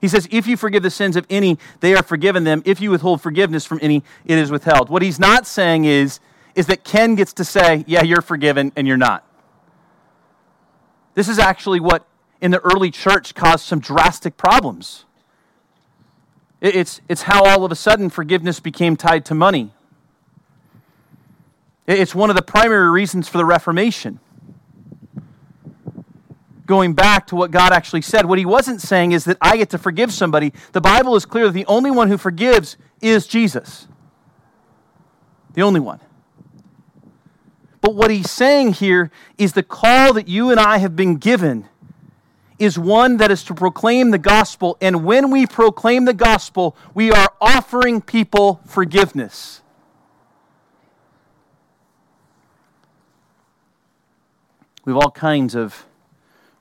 He 0.00 0.06
says, 0.06 0.28
If 0.30 0.46
you 0.46 0.56
forgive 0.56 0.84
the 0.84 0.90
sins 0.92 1.16
of 1.16 1.26
any, 1.28 1.58
they 1.80 1.96
are 1.96 2.02
forgiven 2.04 2.44
them. 2.44 2.62
If 2.64 2.80
you 2.80 2.92
withhold 2.92 3.22
forgiveness 3.22 3.66
from 3.66 3.80
any, 3.82 4.04
it 4.24 4.38
is 4.38 4.52
withheld. 4.52 4.88
What 4.88 5.02
he's 5.02 5.18
not 5.18 5.48
saying 5.48 5.84
is, 5.84 6.20
is 6.54 6.68
that 6.68 6.84
Ken 6.84 7.16
gets 7.16 7.32
to 7.32 7.44
say, 7.44 7.84
Yeah, 7.88 8.04
you're 8.04 8.22
forgiven, 8.22 8.70
and 8.76 8.86
you're 8.86 8.96
not. 8.96 9.26
This 11.14 11.28
is 11.28 11.40
actually 11.40 11.80
what 11.80 12.06
in 12.40 12.52
the 12.52 12.60
early 12.60 12.92
church 12.92 13.34
caused 13.34 13.64
some 13.64 13.80
drastic 13.80 14.36
problems. 14.36 15.06
It's, 16.60 17.00
it's 17.08 17.22
how 17.22 17.44
all 17.44 17.64
of 17.64 17.72
a 17.72 17.76
sudden 17.76 18.10
forgiveness 18.10 18.60
became 18.60 18.96
tied 18.96 19.24
to 19.26 19.34
money. 19.34 19.72
It's 21.86 22.14
one 22.14 22.30
of 22.30 22.36
the 22.36 22.42
primary 22.42 22.90
reasons 22.90 23.28
for 23.28 23.38
the 23.38 23.44
Reformation 23.44 24.20
going 26.70 26.92
back 26.92 27.26
to 27.26 27.34
what 27.34 27.50
God 27.50 27.72
actually 27.72 28.02
said. 28.02 28.26
What 28.26 28.38
he 28.38 28.46
wasn't 28.46 28.80
saying 28.80 29.10
is 29.10 29.24
that 29.24 29.36
I 29.40 29.56
get 29.56 29.70
to 29.70 29.78
forgive 29.78 30.12
somebody. 30.12 30.52
The 30.70 30.80
Bible 30.80 31.16
is 31.16 31.26
clear 31.26 31.46
that 31.46 31.52
the 31.52 31.66
only 31.66 31.90
one 31.90 32.06
who 32.06 32.16
forgives 32.16 32.76
is 33.02 33.26
Jesus. 33.26 33.88
The 35.54 35.62
only 35.62 35.80
one. 35.80 35.98
But 37.80 37.96
what 37.96 38.08
he's 38.12 38.30
saying 38.30 38.74
here 38.74 39.10
is 39.36 39.54
the 39.54 39.64
call 39.64 40.12
that 40.12 40.28
you 40.28 40.50
and 40.50 40.60
I 40.60 40.78
have 40.78 40.94
been 40.94 41.16
given 41.16 41.68
is 42.60 42.78
one 42.78 43.16
that 43.16 43.30
is 43.30 43.42
to 43.42 43.54
proclaim 43.54 44.10
the 44.10 44.18
gospel. 44.18 44.76
And 44.82 45.02
when 45.02 45.30
we 45.30 45.46
proclaim 45.46 46.04
the 46.04 46.12
gospel, 46.12 46.76
we 46.92 47.10
are 47.10 47.32
offering 47.40 48.02
people 48.02 48.60
forgiveness. 48.66 49.62
We 54.84 54.92
have 54.92 55.02
all 55.02 55.10
kinds 55.10 55.54
of 55.54 55.86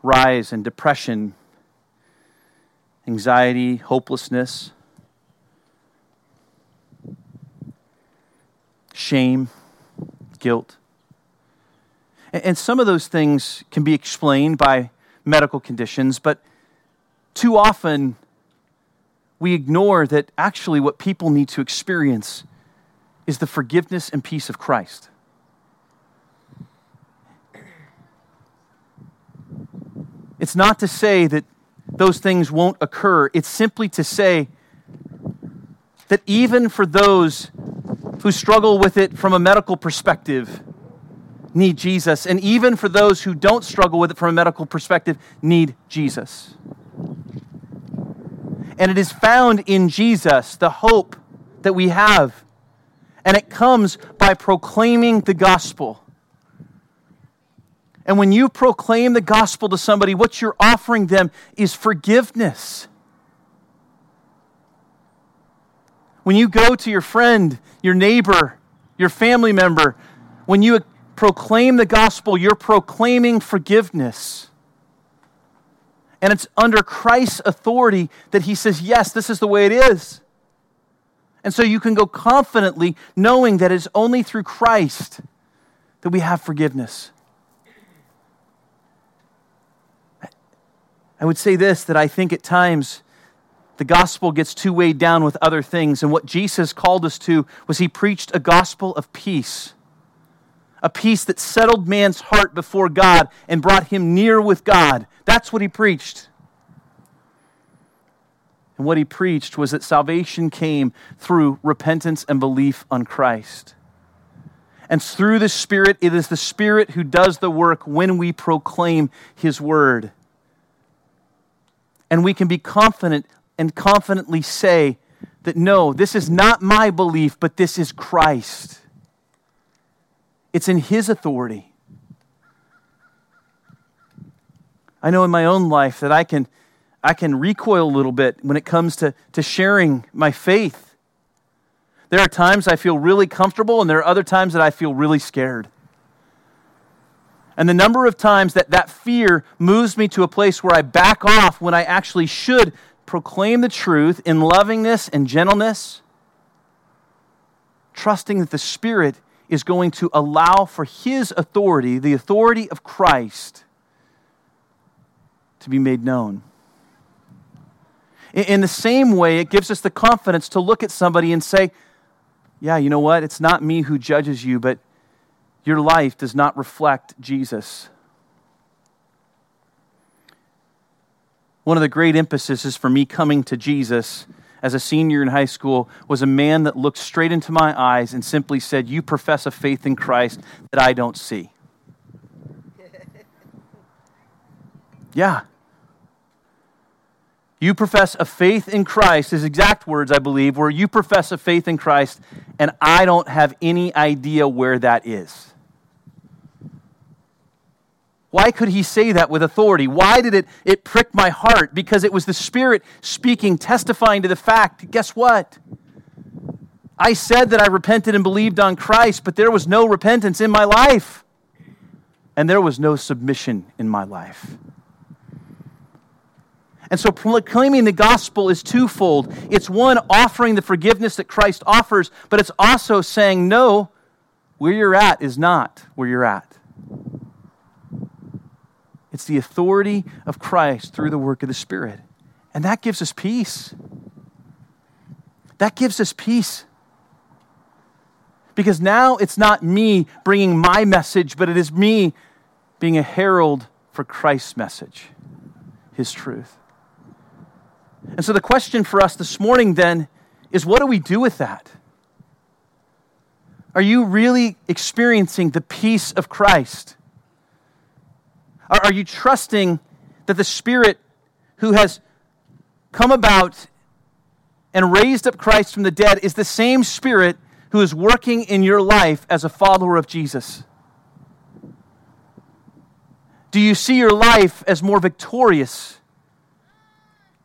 rise 0.02 0.54
in 0.54 0.64
depression, 0.64 1.36
anxiety, 3.06 3.76
hopelessness, 3.76 4.72
shame, 8.94 9.50
guilt. 10.40 10.78
And 12.32 12.58
some 12.58 12.80
of 12.80 12.86
those 12.86 13.08
things 13.08 13.66
can 13.70 13.84
be 13.84 13.94
explained 13.94 14.58
by 14.58 14.92
medical 15.30 15.60
conditions, 15.60 16.20
but 16.20 16.42
too 17.34 17.56
often 17.58 18.16
we 19.40 19.54
ignore 19.54 20.06
that 20.08 20.32
actually 20.38 20.80
what 20.80 20.98
people 20.98 21.30
need 21.30 21.48
to 21.50 21.62
experience 21.62 22.44
is 23.26 23.38
the 23.38 23.48
forgiveness 23.48 24.10
and 24.10 24.24
peace 24.24 24.50
of 24.50 24.58
Christ. 24.58 25.10
It's 30.40 30.56
not 30.56 30.80
to 30.80 30.88
say 30.88 31.28
that 31.28 31.46
those 31.92 32.20
things 32.20 32.52
won't 32.52 32.78
occur, 32.82 33.30
it's 33.34 33.48
simply 33.48 33.90
to 33.90 34.04
say 34.04 34.48
that 36.08 36.22
even 36.26 36.70
for 36.70 36.86
those 36.86 37.52
who 38.22 38.32
struggle 38.32 38.80
with 38.80 38.98
it 38.98 39.18
from 39.18 39.34
a 39.34 39.40
medical 39.40 39.78
perspective, 39.78 40.62
need 41.54 41.78
Jesus. 41.78 42.26
And 42.26 42.40
even 42.40 42.76
for 42.76 42.90
those 42.90 43.24
who 43.24 43.34
don't 43.34 43.64
struggle 43.64 44.00
with 44.00 44.12
it 44.12 44.18
from 44.18 44.30
a 44.30 44.34
medical 44.34 44.66
perspective, 44.66 45.18
need 45.42 45.76
Jesus. 45.88 46.56
And 48.78 48.90
it 48.90 48.98
is 48.98 49.12
found 49.12 49.64
in 49.66 49.90
Jesus, 49.90 50.56
the 50.56 50.70
hope 50.70 51.16
that 51.62 51.74
we 51.74 51.90
have. 51.90 52.44
And 53.26 53.36
it 53.36 53.50
comes 53.50 53.98
by 54.18 54.34
proclaiming 54.34 55.22
the 55.22 55.34
gospel. 55.34 56.04
And 58.06 58.18
when 58.18 58.32
you 58.32 58.50
proclaim 58.50 59.14
the 59.14 59.22
gospel 59.22 59.70
to 59.70 59.78
somebody, 59.78 60.16
what 60.16 60.42
you're 60.42 60.56
offering 60.60 61.08
them 61.08 61.30
is 61.56 61.76
forgiveness. 61.76 62.88
When 66.24 66.36
you 66.36 66.48
go 66.48 66.76
to 66.76 66.90
your 66.90 67.02
friend, 67.02 67.60
your 67.84 67.94
neighbor, 67.94 68.58
your 68.98 69.10
family 69.10 69.52
member, 69.52 69.96
when 70.46 70.62
you 70.62 70.80
proclaim 71.20 71.76
the 71.76 71.86
gospel, 71.86 72.38
you're 72.38 72.56
proclaiming 72.56 73.42
forgiveness. 73.42 74.48
And 76.22 76.32
it's 76.32 76.48
under 76.56 76.82
Christ's 76.82 77.42
authority 77.46 78.10
that 78.32 78.44
he 78.44 78.56
says, 78.56 78.82
Yes, 78.82 79.12
this 79.12 79.30
is 79.30 79.40
the 79.40 79.48
way 79.48 79.66
it 79.66 79.74
is. 79.74 80.22
And 81.44 81.54
so 81.54 81.62
you 81.62 81.82
can 81.82 81.94
go 81.94 82.06
confidently 82.06 82.96
knowing 83.18 83.58
that 83.58 83.70
it's 83.70 83.90
only 83.94 84.24
through 84.24 84.44
Christ 84.44 85.20
that 86.02 86.10
we 86.10 86.22
have 86.22 86.42
forgiveness. 86.42 87.12
I 91.20 91.26
would 91.26 91.38
say 91.38 91.58
this 91.58 91.84
that 91.84 91.98
I 91.98 92.08
think 92.08 92.32
at 92.32 92.44
times 92.44 93.04
the 93.76 93.84
gospel 93.84 94.32
gets 94.32 94.54
too 94.54 94.72
weighed 94.72 94.98
down 94.98 95.26
with 95.26 95.36
other 95.42 95.62
things. 95.62 96.02
And 96.02 96.14
what 96.14 96.26
Jesus 96.26 96.72
called 96.72 97.04
us 97.04 97.20
to 97.20 97.46
was 97.68 97.80
he 97.80 97.90
preached 97.90 98.32
a 98.34 98.40
gospel 98.40 98.96
of 98.96 99.12
peace, 99.12 99.74
a 100.82 100.90
peace 100.90 101.24
that 101.26 101.40
settled 101.40 101.88
man's 101.88 102.22
heart 102.22 102.54
before 102.54 102.90
God 102.90 103.28
and 103.48 103.62
brought 103.62 103.88
him 103.88 104.14
near 104.14 104.42
with 104.42 104.64
God. 104.64 105.08
That's 105.26 105.52
what 105.52 105.62
he 105.62 105.68
preached. 105.68 106.30
And 108.78 108.86
what 108.86 108.98
he 108.98 109.06
preached 109.06 109.58
was 109.58 109.72
that 109.72 109.84
salvation 109.84 110.50
came 110.50 110.94
through 111.18 111.60
repentance 111.64 112.26
and 112.30 112.40
belief 112.40 112.86
on 112.90 113.04
Christ. 113.04 113.76
And 114.90 115.04
through 115.04 115.40
the 115.40 115.50
Spirit, 115.50 115.98
it 116.02 116.14
is 116.14 116.30
the 116.30 116.38
Spirit 116.38 116.92
who 116.92 117.04
does 117.04 117.40
the 117.40 117.52
work 117.52 117.86
when 117.86 118.18
we 118.18 118.32
proclaim 118.32 119.12
his 119.36 119.62
word 119.62 120.12
and 122.10 122.24
we 122.24 122.34
can 122.34 122.48
be 122.48 122.58
confident 122.58 123.26
and 123.58 123.76
confidently 123.76 124.42
say 124.42 124.98
that 125.44 125.56
no, 125.56 125.94
this 125.94 126.16
is 126.16 126.30
not 126.30 126.62
my 126.62 126.90
belief, 126.90 127.40
but 127.40 127.58
this 127.58 127.78
is 127.78 127.92
Christ. 127.92 128.80
It's 130.54 130.68
in 130.68 130.78
His 130.78 131.10
authority. 131.10 131.74
I 135.02 135.12
know 135.12 135.24
in 135.24 135.32
my 135.32 135.46
own 135.46 135.70
life 135.70 136.00
that 136.02 136.12
I 136.12 136.24
can, 136.24 136.48
I 137.04 137.14
can 137.14 137.40
recoil 137.40 137.88
a 137.88 137.96
little 137.96 138.12
bit 138.12 138.38
when 138.42 138.58
it 138.58 138.66
comes 138.66 138.96
to, 138.98 139.14
to 139.32 139.42
sharing 139.42 140.06
my 140.12 140.32
faith. 140.32 140.96
There 142.10 142.20
are 142.20 142.28
times 142.28 142.68
I 142.68 142.76
feel 142.76 142.98
really 142.98 143.28
comfortable, 143.28 143.82
and 143.82 143.90
there 143.90 144.00
are 144.00 144.06
other 144.06 144.24
times 144.24 144.54
that 144.54 144.62
I 144.62 144.72
feel 144.72 144.94
really 144.94 145.20
scared. 145.20 145.70
And 147.56 147.70
the 147.70 147.74
number 147.74 148.06
of 148.06 148.18
times 148.18 148.54
that 148.54 148.72
that 148.72 148.90
fear 148.90 149.44
moves 149.58 149.98
me 149.98 150.08
to 150.10 150.24
a 150.24 150.28
place 150.28 150.64
where 150.64 150.76
I 150.76 150.82
back 150.82 151.24
off 151.24 151.62
when 151.62 151.74
I 151.74 151.84
actually 151.84 152.26
should 152.26 152.74
proclaim 153.06 153.62
the 153.62 153.70
truth 153.70 154.22
in 154.26 154.40
lovingness 154.40 155.10
and 155.10 155.28
gentleness, 155.28 156.02
trusting 157.94 158.40
that 158.40 158.50
the 158.50 158.58
Spirit 158.58 159.20
is 159.50 159.64
going 159.64 159.90
to 159.90 160.10
allow 160.14 160.66
for 160.66 160.86
His 160.86 161.34
authority, 161.36 162.00
the 162.00 162.14
authority 162.14 162.70
of 162.70 162.84
Christ, 162.84 163.66
to 165.60 165.70
be 165.70 165.80
made 165.80 166.04
known. 166.04 166.44
In 168.34 168.62
the 168.62 168.68
same 168.68 169.14
way, 169.14 169.40
it 169.40 169.50
gives 169.50 169.72
us 169.72 169.82
the 169.82 169.90
confidence 169.90 170.48
to 170.50 170.60
look 170.60 170.84
at 170.84 170.92
somebody 170.92 171.34
and 171.34 171.44
say, 171.44 171.72
Yeah, 172.62 172.78
you 172.78 172.90
know 172.90 173.00
what? 173.00 173.24
It's 173.24 173.42
not 173.42 173.64
me 173.64 173.82
who 173.82 173.98
judges 173.98 174.46
you, 174.46 174.60
but 174.60 174.78
your 175.64 175.82
life 175.82 176.16
does 176.16 176.36
not 176.36 176.56
reflect 176.56 177.20
Jesus. 177.20 177.90
One 181.64 181.76
of 181.76 181.82
the 181.82 181.90
great 181.90 182.16
emphases 182.16 182.66
is 182.66 182.78
for 182.78 182.90
me 182.90 183.06
coming 183.06 183.44
to 183.44 183.58
Jesus 183.58 184.28
as 184.62 184.74
a 184.74 184.80
senior 184.80 185.22
in 185.22 185.30
high 185.30 185.46
school 185.46 185.90
was 186.08 186.22
a 186.22 186.26
man 186.26 186.64
that 186.64 186.76
looked 186.76 186.98
straight 186.98 187.32
into 187.32 187.52
my 187.52 187.80
eyes 187.80 188.14
and 188.14 188.24
simply 188.24 188.60
said, 188.60 188.88
You 188.88 189.02
profess 189.02 189.46
a 189.46 189.52
faith 189.52 189.86
in 189.86 189.96
Christ 189.96 190.42
that 190.72 190.82
I 190.82 190.94
don't 190.94 191.18
see. 191.18 191.52
yeah. 195.14 195.42
You 197.60 197.74
profess 197.74 198.16
a 198.20 198.26
faith 198.26 198.70
in 198.70 198.86
Christ, 198.86 199.32
his 199.32 199.44
exact 199.44 199.86
words, 199.86 200.12
I 200.12 200.20
believe, 200.20 200.56
where 200.56 200.70
you 200.70 200.88
profess 200.88 201.32
a 201.34 201.38
faith 201.38 201.68
in 201.68 201.78
Christ, 201.78 202.22
and 202.58 202.72
I 202.80 203.06
don't 203.06 203.28
have 203.28 203.54
any 203.62 203.94
idea 203.96 204.48
where 204.48 204.80
that 204.80 205.06
is. 205.06 205.54
Why 208.32 208.52
could 208.52 208.70
he 208.70 208.84
say 208.84 209.12
that 209.12 209.30
with 209.30 209.42
authority? 209.42 209.88
Why 209.88 210.22
did 210.22 210.34
it, 210.34 210.48
it 210.64 210.84
prick 210.84 211.14
my 211.14 211.30
heart? 211.30 211.74
Because 211.74 212.04
it 212.04 212.14
was 212.14 212.26
the 212.26 212.34
Spirit 212.34 212.84
speaking, 213.02 213.58
testifying 213.58 214.22
to 214.22 214.28
the 214.28 214.36
fact 214.36 214.92
guess 214.92 215.16
what? 215.16 215.58
I 216.98 217.14
said 217.14 217.50
that 217.52 217.62
I 217.62 217.68
repented 217.68 218.14
and 218.14 218.24
believed 218.24 218.60
on 218.60 218.76
Christ, 218.76 219.24
but 219.24 219.36
there 219.36 219.50
was 219.50 219.68
no 219.68 219.88
repentance 219.88 220.42
in 220.42 220.52
my 220.52 220.66
life. 220.66 221.24
And 222.36 222.50
there 222.50 222.62
was 222.62 222.80
no 222.80 222.96
submission 222.96 223.66
in 223.78 223.90
my 223.90 224.04
life. 224.04 224.58
And 226.92 227.00
so 227.00 227.12
proclaiming 227.12 227.84
the 227.84 227.92
gospel 227.92 228.50
is 228.50 228.64
twofold. 228.64 229.34
It's 229.50 229.70
one, 229.70 230.00
offering 230.10 230.56
the 230.56 230.62
forgiveness 230.62 231.16
that 231.18 231.26
Christ 231.26 231.64
offers, 231.66 232.12
but 232.30 232.40
it's 232.40 232.52
also 232.58 233.02
saying, 233.02 233.48
no, 233.48 233.90
where 234.58 234.74
you're 234.74 234.96
at 234.96 235.22
is 235.22 235.38
not 235.38 235.86
where 235.96 236.08
you're 236.08 236.26
at. 236.26 236.58
It's 239.20 239.26
the 239.26 239.36
authority 239.36 240.06
of 240.26 240.40
Christ 240.40 240.94
through 240.94 241.10
the 241.10 241.18
work 241.18 241.44
of 241.44 241.50
the 241.50 241.54
Spirit. 241.54 242.00
And 242.54 242.64
that 242.64 242.82
gives 242.82 243.02
us 243.02 243.12
peace. 243.12 243.76
That 245.58 245.76
gives 245.76 246.00
us 246.00 246.14
peace. 246.14 246.64
Because 248.56 248.80
now 248.80 249.18
it's 249.18 249.38
not 249.38 249.62
me 249.62 250.08
bringing 250.24 250.58
my 250.58 250.86
message, 250.86 251.36
but 251.36 251.50
it 251.50 251.58
is 251.58 251.70
me 251.70 252.14
being 252.80 252.98
a 252.98 253.02
herald 253.02 253.68
for 253.92 254.06
Christ's 254.06 254.56
message, 254.56 255.08
his 255.96 256.14
truth. 256.14 256.56
And 258.16 258.24
so 258.24 258.32
the 258.32 258.40
question 258.40 258.86
for 258.86 259.02
us 259.02 259.18
this 259.18 259.38
morning 259.38 259.74
then 259.74 260.08
is 260.50 260.66
what 260.66 260.80
do 260.80 260.86
we 260.86 260.98
do 260.98 261.20
with 261.20 261.40
that? 261.40 261.70
Are 263.76 263.82
you 263.82 264.06
really 264.06 264.56
experiencing 264.70 265.50
the 265.50 265.60
peace 265.60 266.14
of 266.14 266.30
Christ? 266.30 266.96
Are, 268.70 268.86
are 268.86 268.94
you 268.94 269.04
trusting 269.04 269.80
that 270.26 270.36
the 270.36 270.44
Spirit 270.44 271.00
who 271.58 271.74
has 271.74 272.00
come 272.92 273.12
about 273.12 273.68
and 274.74 274.92
raised 274.92 275.28
up 275.28 275.38
Christ 275.38 275.74
from 275.74 275.84
the 275.84 275.92
dead 275.92 276.20
is 276.22 276.36
the 276.36 276.46
same 276.46 276.84
Spirit 276.84 277.38
who 277.72 277.82
is 277.82 277.94
working 277.94 278.44
in 278.44 278.64
your 278.64 278.82
life 278.82 279.26
as 279.30 279.44
a 279.44 279.50
follower 279.50 279.96
of 279.96 280.08
Jesus? 280.08 280.64
Do 283.52 283.60
you 283.60 283.74
see 283.74 283.98
your 283.98 284.12
life 284.12 284.64
as 284.68 284.84
more 284.84 285.00
victorious 285.00 285.98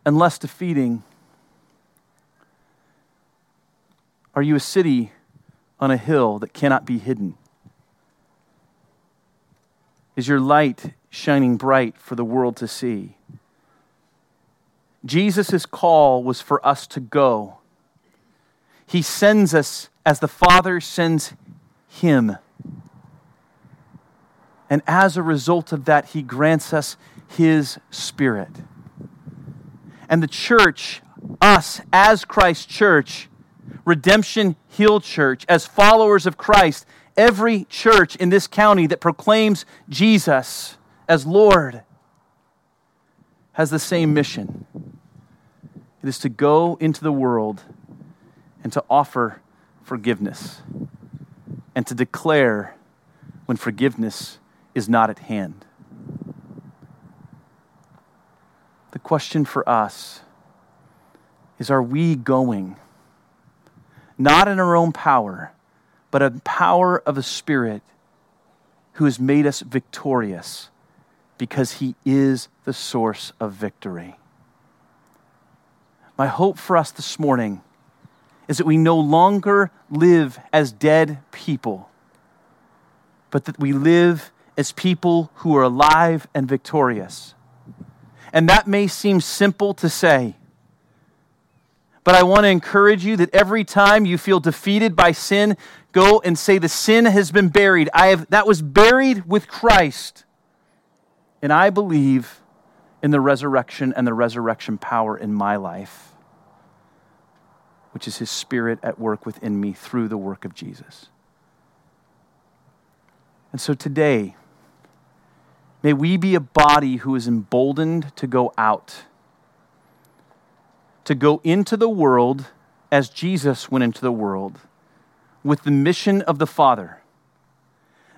and 0.04 0.18
less 0.18 0.38
defeating? 0.38 1.02
Are 4.34 4.42
you 4.42 4.56
a 4.56 4.60
city 4.60 5.12
on 5.80 5.90
a 5.90 5.96
hill 5.96 6.38
that 6.40 6.52
cannot 6.52 6.84
be 6.84 6.98
hidden? 6.98 7.36
Is 10.16 10.28
your 10.28 10.40
light 10.40 10.92
shining 11.14 11.56
bright 11.56 11.96
for 11.96 12.16
the 12.16 12.24
world 12.24 12.56
to 12.56 12.66
see. 12.66 13.16
Jesus' 15.04 15.64
call 15.64 16.24
was 16.24 16.40
for 16.40 16.64
us 16.66 16.86
to 16.88 17.00
go. 17.00 17.58
He 18.86 19.00
sends 19.00 19.54
us 19.54 19.90
as 20.04 20.18
the 20.18 20.28
Father 20.28 20.80
sends 20.80 21.34
him. 21.86 22.36
And 24.68 24.82
as 24.86 25.16
a 25.16 25.22
result 25.22 25.72
of 25.72 25.84
that, 25.84 26.10
he 26.10 26.22
grants 26.22 26.72
us 26.72 26.96
his 27.28 27.78
Spirit. 27.90 28.62
And 30.08 30.22
the 30.22 30.26
church, 30.26 31.00
us 31.40 31.80
as 31.92 32.24
Christ 32.24 32.68
Church, 32.68 33.28
Redemption 33.84 34.56
Hill 34.68 35.00
Church, 35.00 35.44
as 35.48 35.66
followers 35.66 36.26
of 36.26 36.36
Christ, 36.36 36.86
every 37.16 37.64
church 37.66 38.16
in 38.16 38.30
this 38.30 38.46
county 38.48 38.86
that 38.88 39.00
proclaims 39.00 39.64
Jesus 39.88 40.76
as 41.08 41.26
Lord 41.26 41.82
has 43.52 43.70
the 43.70 43.78
same 43.78 44.14
mission. 44.14 44.66
It 46.02 46.08
is 46.08 46.18
to 46.20 46.28
go 46.28 46.76
into 46.80 47.02
the 47.02 47.12
world 47.12 47.62
and 48.62 48.72
to 48.72 48.84
offer 48.90 49.40
forgiveness 49.82 50.62
and 51.74 51.86
to 51.86 51.94
declare 51.94 52.76
when 53.46 53.56
forgiveness 53.56 54.38
is 54.74 54.88
not 54.88 55.10
at 55.10 55.20
hand. 55.20 55.64
The 58.92 58.98
question 58.98 59.44
for 59.44 59.68
us 59.68 60.20
is 61.58 61.70
are 61.70 61.82
we 61.82 62.16
going, 62.16 62.76
not 64.16 64.48
in 64.48 64.58
our 64.58 64.76
own 64.76 64.92
power, 64.92 65.52
but 66.10 66.22
in 66.22 66.40
power 66.40 67.00
of 67.00 67.18
a 67.18 67.22
Spirit 67.22 67.82
who 68.94 69.04
has 69.04 69.18
made 69.18 69.46
us 69.46 69.60
victorious 69.60 70.70
because 71.38 71.72
he 71.72 71.94
is 72.04 72.48
the 72.64 72.72
source 72.72 73.32
of 73.40 73.52
victory? 73.52 74.16
My 76.16 76.26
hope 76.26 76.58
for 76.58 76.76
us 76.76 76.90
this 76.90 77.18
morning 77.18 77.60
is 78.46 78.58
that 78.58 78.66
we 78.66 78.76
no 78.76 78.98
longer 78.98 79.70
live 79.90 80.38
as 80.52 80.70
dead 80.70 81.18
people, 81.32 81.90
but 83.30 83.46
that 83.46 83.58
we 83.58 83.72
live 83.72 84.30
as 84.56 84.70
people 84.72 85.30
who 85.36 85.56
are 85.56 85.62
alive 85.62 86.28
and 86.34 86.48
victorious. 86.48 87.34
And 88.32 88.48
that 88.48 88.66
may 88.66 88.86
seem 88.86 89.20
simple 89.20 89.74
to 89.74 89.88
say, 89.88 90.36
but 92.04 92.14
I 92.14 92.22
want 92.22 92.44
to 92.44 92.48
encourage 92.48 93.04
you 93.04 93.16
that 93.16 93.34
every 93.34 93.64
time 93.64 94.04
you 94.04 94.18
feel 94.18 94.38
defeated 94.38 94.94
by 94.94 95.12
sin, 95.12 95.56
go 95.92 96.20
and 96.22 96.38
say, 96.38 96.58
The 96.58 96.68
sin 96.68 97.06
has 97.06 97.32
been 97.32 97.48
buried. 97.48 97.88
I 97.94 98.08
have, 98.08 98.28
that 98.28 98.46
was 98.46 98.60
buried 98.60 99.24
with 99.24 99.48
Christ. 99.48 100.23
And 101.44 101.52
I 101.52 101.68
believe 101.68 102.40
in 103.02 103.10
the 103.10 103.20
resurrection 103.20 103.92
and 103.94 104.06
the 104.06 104.14
resurrection 104.14 104.78
power 104.78 105.14
in 105.14 105.34
my 105.34 105.56
life 105.56 106.14
which 107.94 108.08
is 108.08 108.18
his 108.18 108.28
spirit 108.28 108.80
at 108.82 108.98
work 108.98 109.24
within 109.24 109.60
me 109.60 109.72
through 109.72 110.08
the 110.08 110.16
work 110.16 110.44
of 110.44 110.52
Jesus. 110.52 111.06
And 113.52 113.60
so 113.60 113.72
today, 113.72 114.34
may 115.80 115.92
we 115.92 116.16
be 116.16 116.34
a 116.34 116.40
body 116.40 116.96
who 116.96 117.14
is 117.14 117.28
emboldened 117.28 118.14
to 118.16 118.26
go 118.26 118.52
out, 118.58 119.04
to 121.04 121.14
go 121.14 121.40
into 121.44 121.76
the 121.76 121.88
world 121.88 122.46
as 122.90 123.08
Jesus 123.08 123.70
went 123.70 123.84
into 123.84 124.00
the 124.00 124.10
world 124.10 124.58
with 125.44 125.62
the 125.62 125.70
mission 125.70 126.20
of 126.22 126.40
the 126.40 126.48
Father. 126.48 127.00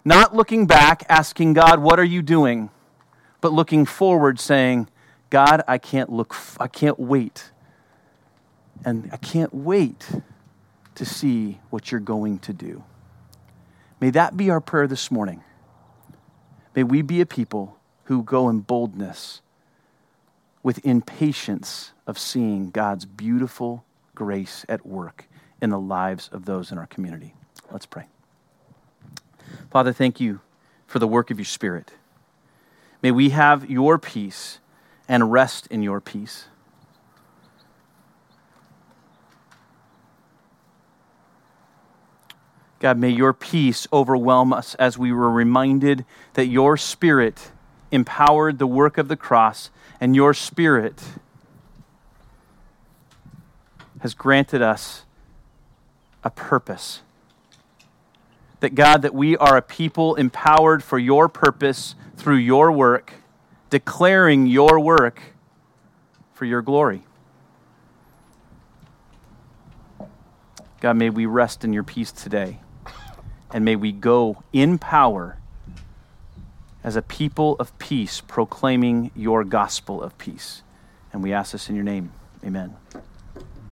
Not 0.06 0.34
looking 0.34 0.66
back, 0.66 1.04
asking 1.10 1.52
God, 1.52 1.80
What 1.80 2.00
are 2.00 2.04
you 2.04 2.22
doing? 2.22 2.70
But 3.40 3.52
looking 3.52 3.84
forward, 3.84 4.40
saying, 4.40 4.88
God, 5.30 5.62
I 5.66 5.78
can't 5.78 6.10
look, 6.10 6.34
I 6.58 6.68
can't 6.68 6.98
wait 6.98 7.50
and 8.84 9.08
I 9.12 9.16
can't 9.16 9.52
wait 9.54 10.08
to 10.94 11.04
see 11.04 11.60
what 11.70 11.90
you're 11.90 12.00
going 12.00 12.38
to 12.40 12.52
do. 12.52 12.84
May 14.00 14.10
that 14.10 14.36
be 14.36 14.50
our 14.50 14.60
prayer 14.60 14.86
this 14.86 15.10
morning. 15.10 15.42
May 16.74 16.82
we 16.82 17.02
be 17.02 17.20
a 17.20 17.26
people 17.26 17.78
who 18.04 18.22
go 18.22 18.48
in 18.48 18.60
boldness 18.60 19.40
with 20.62 20.84
impatience 20.84 21.92
of 22.06 22.18
seeing 22.18 22.70
God's 22.70 23.04
beautiful 23.04 23.84
grace 24.14 24.64
at 24.68 24.86
work 24.86 25.26
in 25.60 25.70
the 25.70 25.78
lives 25.78 26.28
of 26.32 26.44
those 26.44 26.70
in 26.70 26.78
our 26.78 26.86
community. 26.86 27.34
Let's 27.70 27.86
pray. 27.86 28.06
Father, 29.70 29.92
thank 29.92 30.20
you 30.20 30.40
for 30.86 30.98
the 30.98 31.08
work 31.08 31.30
of 31.30 31.38
your 31.38 31.46
Spirit. 31.46 31.92
May 33.06 33.12
we 33.12 33.30
have 33.30 33.70
your 33.70 33.98
peace 33.98 34.58
and 35.06 35.30
rest 35.30 35.68
in 35.68 35.80
your 35.80 36.00
peace. 36.00 36.46
God, 42.80 42.98
may 42.98 43.10
your 43.10 43.32
peace 43.32 43.86
overwhelm 43.92 44.52
us 44.52 44.74
as 44.74 44.98
we 44.98 45.12
were 45.12 45.30
reminded 45.30 46.04
that 46.34 46.46
your 46.46 46.76
Spirit 46.76 47.52
empowered 47.92 48.58
the 48.58 48.66
work 48.66 48.98
of 48.98 49.06
the 49.06 49.14
cross, 49.14 49.70
and 50.00 50.16
your 50.16 50.34
Spirit 50.34 51.00
has 54.00 54.14
granted 54.14 54.62
us 54.62 55.04
a 56.24 56.30
purpose. 56.30 57.02
That 58.60 58.74
God, 58.74 59.02
that 59.02 59.14
we 59.14 59.36
are 59.36 59.56
a 59.56 59.62
people 59.62 60.14
empowered 60.14 60.82
for 60.82 60.98
your 60.98 61.28
purpose 61.28 61.94
through 62.16 62.36
your 62.36 62.72
work, 62.72 63.12
declaring 63.70 64.46
your 64.46 64.80
work 64.80 65.20
for 66.32 66.44
your 66.44 66.62
glory. 66.62 67.02
God, 70.80 70.96
may 70.96 71.10
we 71.10 71.26
rest 71.26 71.64
in 71.64 71.72
your 71.72 71.82
peace 71.82 72.12
today 72.12 72.60
and 73.52 73.64
may 73.64 73.76
we 73.76 73.92
go 73.92 74.42
in 74.52 74.78
power 74.78 75.38
as 76.84 76.96
a 76.96 77.02
people 77.02 77.56
of 77.58 77.76
peace, 77.78 78.20
proclaiming 78.20 79.10
your 79.14 79.44
gospel 79.44 80.02
of 80.02 80.16
peace. 80.18 80.62
And 81.12 81.22
we 81.22 81.32
ask 81.32 81.52
this 81.52 81.68
in 81.68 81.74
your 81.74 81.84
name. 81.84 82.12
Amen. 82.44 82.76